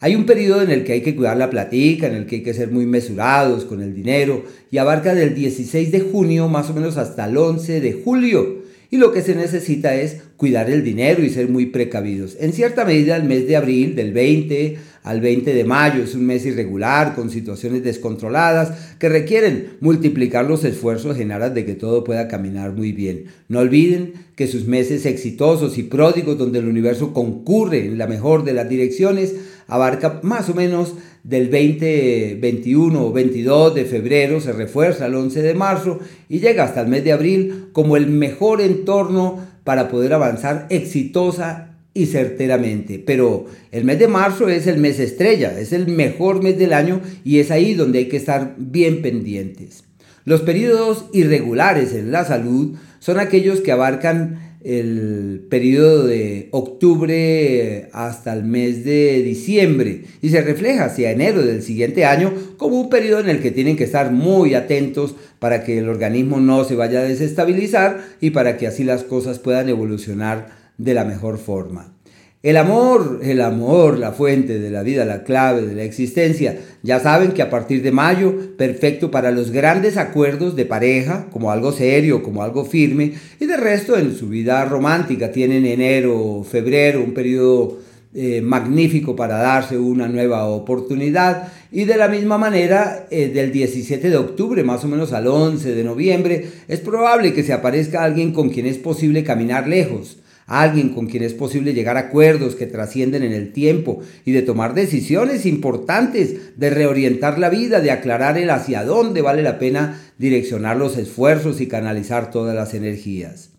Hay 0.00 0.14
un 0.14 0.26
periodo 0.26 0.62
en 0.62 0.70
el 0.70 0.84
que 0.84 0.92
hay 0.92 1.00
que 1.00 1.16
cuidar 1.16 1.36
la 1.36 1.50
platica, 1.50 2.06
en 2.06 2.14
el 2.14 2.26
que 2.26 2.36
hay 2.36 2.42
que 2.42 2.54
ser 2.54 2.70
muy 2.70 2.86
mesurados 2.86 3.64
con 3.64 3.82
el 3.82 3.94
dinero 3.94 4.44
y 4.70 4.78
abarca 4.78 5.12
del 5.12 5.34
16 5.34 5.90
de 5.90 6.00
junio 6.00 6.48
más 6.48 6.70
o 6.70 6.74
menos 6.74 6.96
hasta 6.96 7.26
el 7.26 7.36
11 7.36 7.80
de 7.80 7.92
julio. 8.04 8.68
Y 8.90 8.96
lo 8.96 9.12
que 9.12 9.22
se 9.22 9.34
necesita 9.34 9.94
es 9.96 10.18
cuidar 10.36 10.70
el 10.70 10.82
dinero 10.82 11.22
y 11.22 11.28
ser 11.28 11.48
muy 11.48 11.66
precavidos. 11.66 12.36
En 12.40 12.52
cierta 12.52 12.84
medida 12.84 13.16
el 13.16 13.24
mes 13.24 13.46
de 13.46 13.56
abril, 13.56 13.96
del 13.96 14.12
20 14.12 14.78
al 15.02 15.20
20 15.20 15.52
de 15.52 15.64
mayo, 15.64 16.04
es 16.04 16.14
un 16.14 16.24
mes 16.24 16.46
irregular 16.46 17.14
con 17.14 17.28
situaciones 17.28 17.82
descontroladas 17.82 18.96
que 18.98 19.08
requieren 19.08 19.72
multiplicar 19.80 20.46
los 20.46 20.64
esfuerzos 20.64 21.18
en 21.18 21.32
aras 21.32 21.54
de 21.54 21.64
que 21.66 21.74
todo 21.74 22.04
pueda 22.04 22.28
caminar 22.28 22.72
muy 22.72 22.92
bien. 22.92 23.24
No 23.48 23.58
olviden 23.58 24.12
que 24.36 24.46
sus 24.46 24.66
meses 24.66 25.04
exitosos 25.06 25.76
y 25.76 25.82
pródigos 25.82 26.38
donde 26.38 26.60
el 26.60 26.68
universo 26.68 27.12
concurre 27.12 27.86
en 27.86 27.98
la 27.98 28.06
mejor 28.06 28.44
de 28.44 28.54
las 28.54 28.68
direcciones 28.68 29.34
abarca 29.68 30.20
más 30.22 30.48
o 30.48 30.54
menos 30.54 30.94
del 31.22 31.48
20, 31.48 32.38
21 32.40 33.06
o 33.06 33.12
22 33.12 33.74
de 33.74 33.84
febrero, 33.84 34.40
se 34.40 34.52
refuerza 34.52 35.06
el 35.06 35.14
11 35.14 35.42
de 35.42 35.54
marzo 35.54 36.00
y 36.28 36.40
llega 36.40 36.64
hasta 36.64 36.80
el 36.80 36.88
mes 36.88 37.04
de 37.04 37.12
abril 37.12 37.68
como 37.72 37.96
el 37.96 38.08
mejor 38.08 38.60
entorno 38.60 39.38
para 39.62 39.88
poder 39.88 40.14
avanzar 40.14 40.66
exitosa 40.70 41.76
y 41.92 42.06
certeramente. 42.06 42.98
Pero 42.98 43.44
el 43.70 43.84
mes 43.84 43.98
de 43.98 44.08
marzo 44.08 44.48
es 44.48 44.66
el 44.66 44.78
mes 44.78 44.98
estrella, 44.98 45.58
es 45.60 45.72
el 45.72 45.86
mejor 45.88 46.42
mes 46.42 46.58
del 46.58 46.72
año 46.72 47.00
y 47.22 47.38
es 47.38 47.50
ahí 47.50 47.74
donde 47.74 47.98
hay 47.98 48.08
que 48.08 48.16
estar 48.16 48.54
bien 48.56 49.02
pendientes. 49.02 49.84
Los 50.24 50.40
periodos 50.42 51.06
irregulares 51.12 51.92
en 51.92 52.10
la 52.10 52.24
salud 52.24 52.76
son 53.00 53.18
aquellos 53.18 53.60
que 53.60 53.72
abarcan 53.72 54.47
el 54.64 55.46
periodo 55.48 56.06
de 56.06 56.48
octubre 56.50 57.88
hasta 57.92 58.32
el 58.32 58.44
mes 58.44 58.84
de 58.84 59.22
diciembre 59.22 60.04
y 60.20 60.30
se 60.30 60.42
refleja 60.42 60.86
hacia 60.86 61.12
enero 61.12 61.42
del 61.42 61.62
siguiente 61.62 62.04
año 62.04 62.32
como 62.56 62.80
un 62.80 62.90
periodo 62.90 63.20
en 63.20 63.28
el 63.28 63.40
que 63.40 63.52
tienen 63.52 63.76
que 63.76 63.84
estar 63.84 64.10
muy 64.10 64.54
atentos 64.54 65.14
para 65.38 65.62
que 65.62 65.78
el 65.78 65.88
organismo 65.88 66.40
no 66.40 66.64
se 66.64 66.74
vaya 66.74 67.00
a 67.00 67.04
desestabilizar 67.04 68.04
y 68.20 68.30
para 68.30 68.56
que 68.56 68.66
así 68.66 68.82
las 68.82 69.04
cosas 69.04 69.38
puedan 69.38 69.68
evolucionar 69.68 70.48
de 70.76 70.94
la 70.94 71.04
mejor 71.04 71.38
forma. 71.38 71.97
El 72.40 72.56
amor, 72.56 73.18
el 73.24 73.40
amor, 73.40 73.98
la 73.98 74.12
fuente 74.12 74.60
de 74.60 74.70
la 74.70 74.84
vida, 74.84 75.04
la 75.04 75.24
clave 75.24 75.62
de 75.62 75.74
la 75.74 75.82
existencia. 75.82 76.56
Ya 76.84 77.00
saben 77.00 77.32
que 77.32 77.42
a 77.42 77.50
partir 77.50 77.82
de 77.82 77.90
mayo, 77.90 78.32
perfecto 78.56 79.10
para 79.10 79.32
los 79.32 79.50
grandes 79.50 79.96
acuerdos 79.96 80.54
de 80.54 80.64
pareja, 80.64 81.26
como 81.32 81.50
algo 81.50 81.72
serio, 81.72 82.22
como 82.22 82.44
algo 82.44 82.64
firme, 82.64 83.14
y 83.40 83.46
de 83.46 83.56
resto 83.56 83.98
en 83.98 84.14
su 84.14 84.28
vida 84.28 84.64
romántica 84.66 85.32
tienen 85.32 85.66
enero, 85.66 86.46
febrero, 86.48 87.02
un 87.02 87.12
periodo 87.12 87.78
eh, 88.14 88.40
magnífico 88.40 89.16
para 89.16 89.38
darse 89.38 89.76
una 89.76 90.06
nueva 90.06 90.46
oportunidad. 90.46 91.52
Y 91.72 91.86
de 91.86 91.96
la 91.96 92.06
misma 92.06 92.38
manera, 92.38 93.08
eh, 93.10 93.30
del 93.30 93.50
17 93.50 94.10
de 94.10 94.16
octubre, 94.16 94.62
más 94.62 94.84
o 94.84 94.86
menos 94.86 95.12
al 95.12 95.26
11 95.26 95.74
de 95.74 95.82
noviembre, 95.82 96.48
es 96.68 96.78
probable 96.78 97.34
que 97.34 97.42
se 97.42 97.52
aparezca 97.52 98.04
alguien 98.04 98.32
con 98.32 98.50
quien 98.50 98.66
es 98.66 98.78
posible 98.78 99.24
caminar 99.24 99.66
lejos 99.66 100.17
alguien 100.48 100.88
con 100.88 101.06
quien 101.06 101.22
es 101.22 101.34
posible 101.34 101.74
llegar 101.74 101.96
a 101.96 102.00
acuerdos 102.00 102.56
que 102.56 102.66
trascienden 102.66 103.22
en 103.22 103.32
el 103.32 103.52
tiempo 103.52 104.00
y 104.24 104.32
de 104.32 104.42
tomar 104.42 104.74
decisiones 104.74 105.46
importantes, 105.46 106.58
de 106.58 106.70
reorientar 106.70 107.38
la 107.38 107.50
vida, 107.50 107.80
de 107.80 107.90
aclarar 107.90 108.38
el 108.38 108.50
hacia 108.50 108.82
dónde 108.82 109.22
vale 109.22 109.42
la 109.42 109.58
pena 109.58 110.00
direccionar 110.18 110.76
los 110.76 110.96
esfuerzos 110.96 111.60
y 111.60 111.68
canalizar 111.68 112.30
todas 112.30 112.56
las 112.56 112.74
energías. 112.74 113.50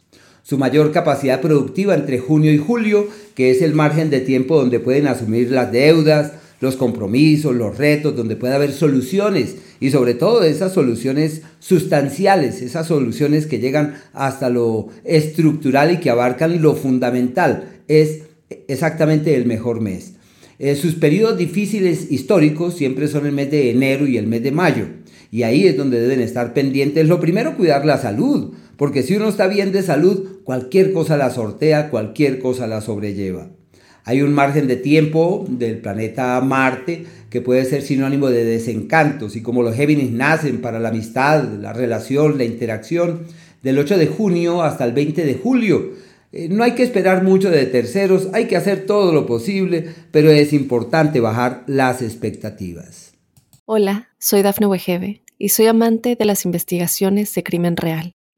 Su 0.42 0.58
mayor 0.58 0.92
capacidad 0.92 1.42
productiva 1.42 1.94
entre 1.94 2.18
junio 2.18 2.52
y 2.52 2.58
julio, 2.58 3.08
que 3.36 3.52
es 3.52 3.62
el 3.62 3.76
margen 3.76 4.10
de 4.10 4.20
tiempo 4.20 4.58
donde 4.58 4.80
pueden 4.80 5.06
asumir 5.06 5.52
las 5.52 5.72
deudas, 5.72 6.34
los 6.60 6.76
compromisos, 6.76 7.56
los 7.56 7.78
retos, 7.78 8.16
donde 8.16 8.36
puede 8.36 8.56
haber 8.56 8.72
soluciones 8.72 9.56
y 9.80 9.92
sobre 9.92 10.14
todo 10.14 10.44
esas 10.44 10.74
soluciones 10.74 11.42
sustanciales, 11.60 12.62
esas 12.62 12.88
soluciones 12.88 13.48
que 13.48 13.60
llegan 13.60 13.96
hasta 14.14 14.50
lo 14.50 14.90
estructural 15.04 15.92
y 15.92 15.98
que 15.98 16.10
abarcan 16.10 16.62
lo 16.62 16.76
fundamental, 16.76 17.82
es 17.88 18.24
exactamente 18.68 19.36
el 19.36 19.46
mejor 19.46 19.82
mes. 19.82 20.14
Eh, 20.60 20.76
sus 20.76 20.96
periodos 20.96 21.38
difíciles 21.38 22.12
históricos 22.12 22.76
siempre 22.76 23.08
son 23.08 23.26
el 23.26 23.32
mes 23.32 23.50
de 23.50 23.72
enero 23.72 24.06
y 24.06 24.18
el 24.18 24.28
mes 24.28 24.44
de 24.44 24.52
mayo. 24.52 24.88
Y 25.32 25.44
ahí 25.44 25.66
es 25.66 25.78
donde 25.78 26.02
deben 26.02 26.20
estar 26.20 26.54
pendientes. 26.54 27.08
Lo 27.08 27.20
primero, 27.20 27.56
cuidar 27.56 27.86
la 27.86 27.98
salud. 27.98 28.54
Porque 28.76 29.04
si 29.04 29.16
uno 29.16 29.30
está 29.30 29.48
bien 29.48 29.72
de 29.72 29.84
salud, 29.84 30.42
cualquier 30.44 30.92
cosa 30.92 31.18
la 31.18 31.30
sortea, 31.30 31.90
cualquier 31.90 32.40
cosa 32.40 32.68
la 32.68 32.82
sobrelleva. 32.82 33.52
Hay 34.06 34.22
un 34.22 34.34
margen 34.34 34.68
de 34.68 34.76
tiempo 34.76 35.46
del 35.48 35.78
planeta 35.78 36.40
Marte 36.42 37.06
que 37.30 37.42
puede 37.42 37.66
ser 37.66 37.82
sinónimo 37.82 38.30
de 38.30 38.44
desencantos 38.44 39.36
y 39.36 39.42
como 39.42 39.64
los 39.64 39.76
Géminis 39.76 40.12
nacen 40.12 40.62
para 40.62 40.80
la 40.80 40.90
amistad, 40.90 41.44
la 41.44 41.74
relación, 41.74 42.38
la 42.38 42.44
interacción, 42.44 43.22
del 43.62 43.78
8 43.78 43.98
de 43.98 44.08
junio 44.08 44.64
hasta 44.64 44.86
el 44.86 44.94
20 44.94 45.26
de 45.26 45.36
julio. 45.36 45.92
Eh, 46.32 46.48
no 46.50 46.64
hay 46.64 46.74
que 46.74 46.84
esperar 46.84 47.24
mucho 47.24 47.50
de 47.50 47.66
terceros, 47.66 48.30
hay 48.34 48.46
que 48.46 48.56
hacer 48.56 48.86
todo 48.86 49.12
lo 49.14 49.26
posible, 49.26 49.90
pero 50.12 50.32
es 50.32 50.54
importante 50.54 51.20
bajar 51.20 51.64
las 51.68 52.02
expectativas. 52.02 53.14
Hola, 53.66 54.10
soy 54.20 54.42
Dafne 54.42 54.68
Wegebe 54.68 55.22
y 55.38 55.50
soy 55.50 55.68
amante 55.68 56.16
de 56.16 56.26
las 56.26 56.46
investigaciones 56.46 57.34
de 57.34 57.44
crimen 57.44 57.78
real. 57.78 58.14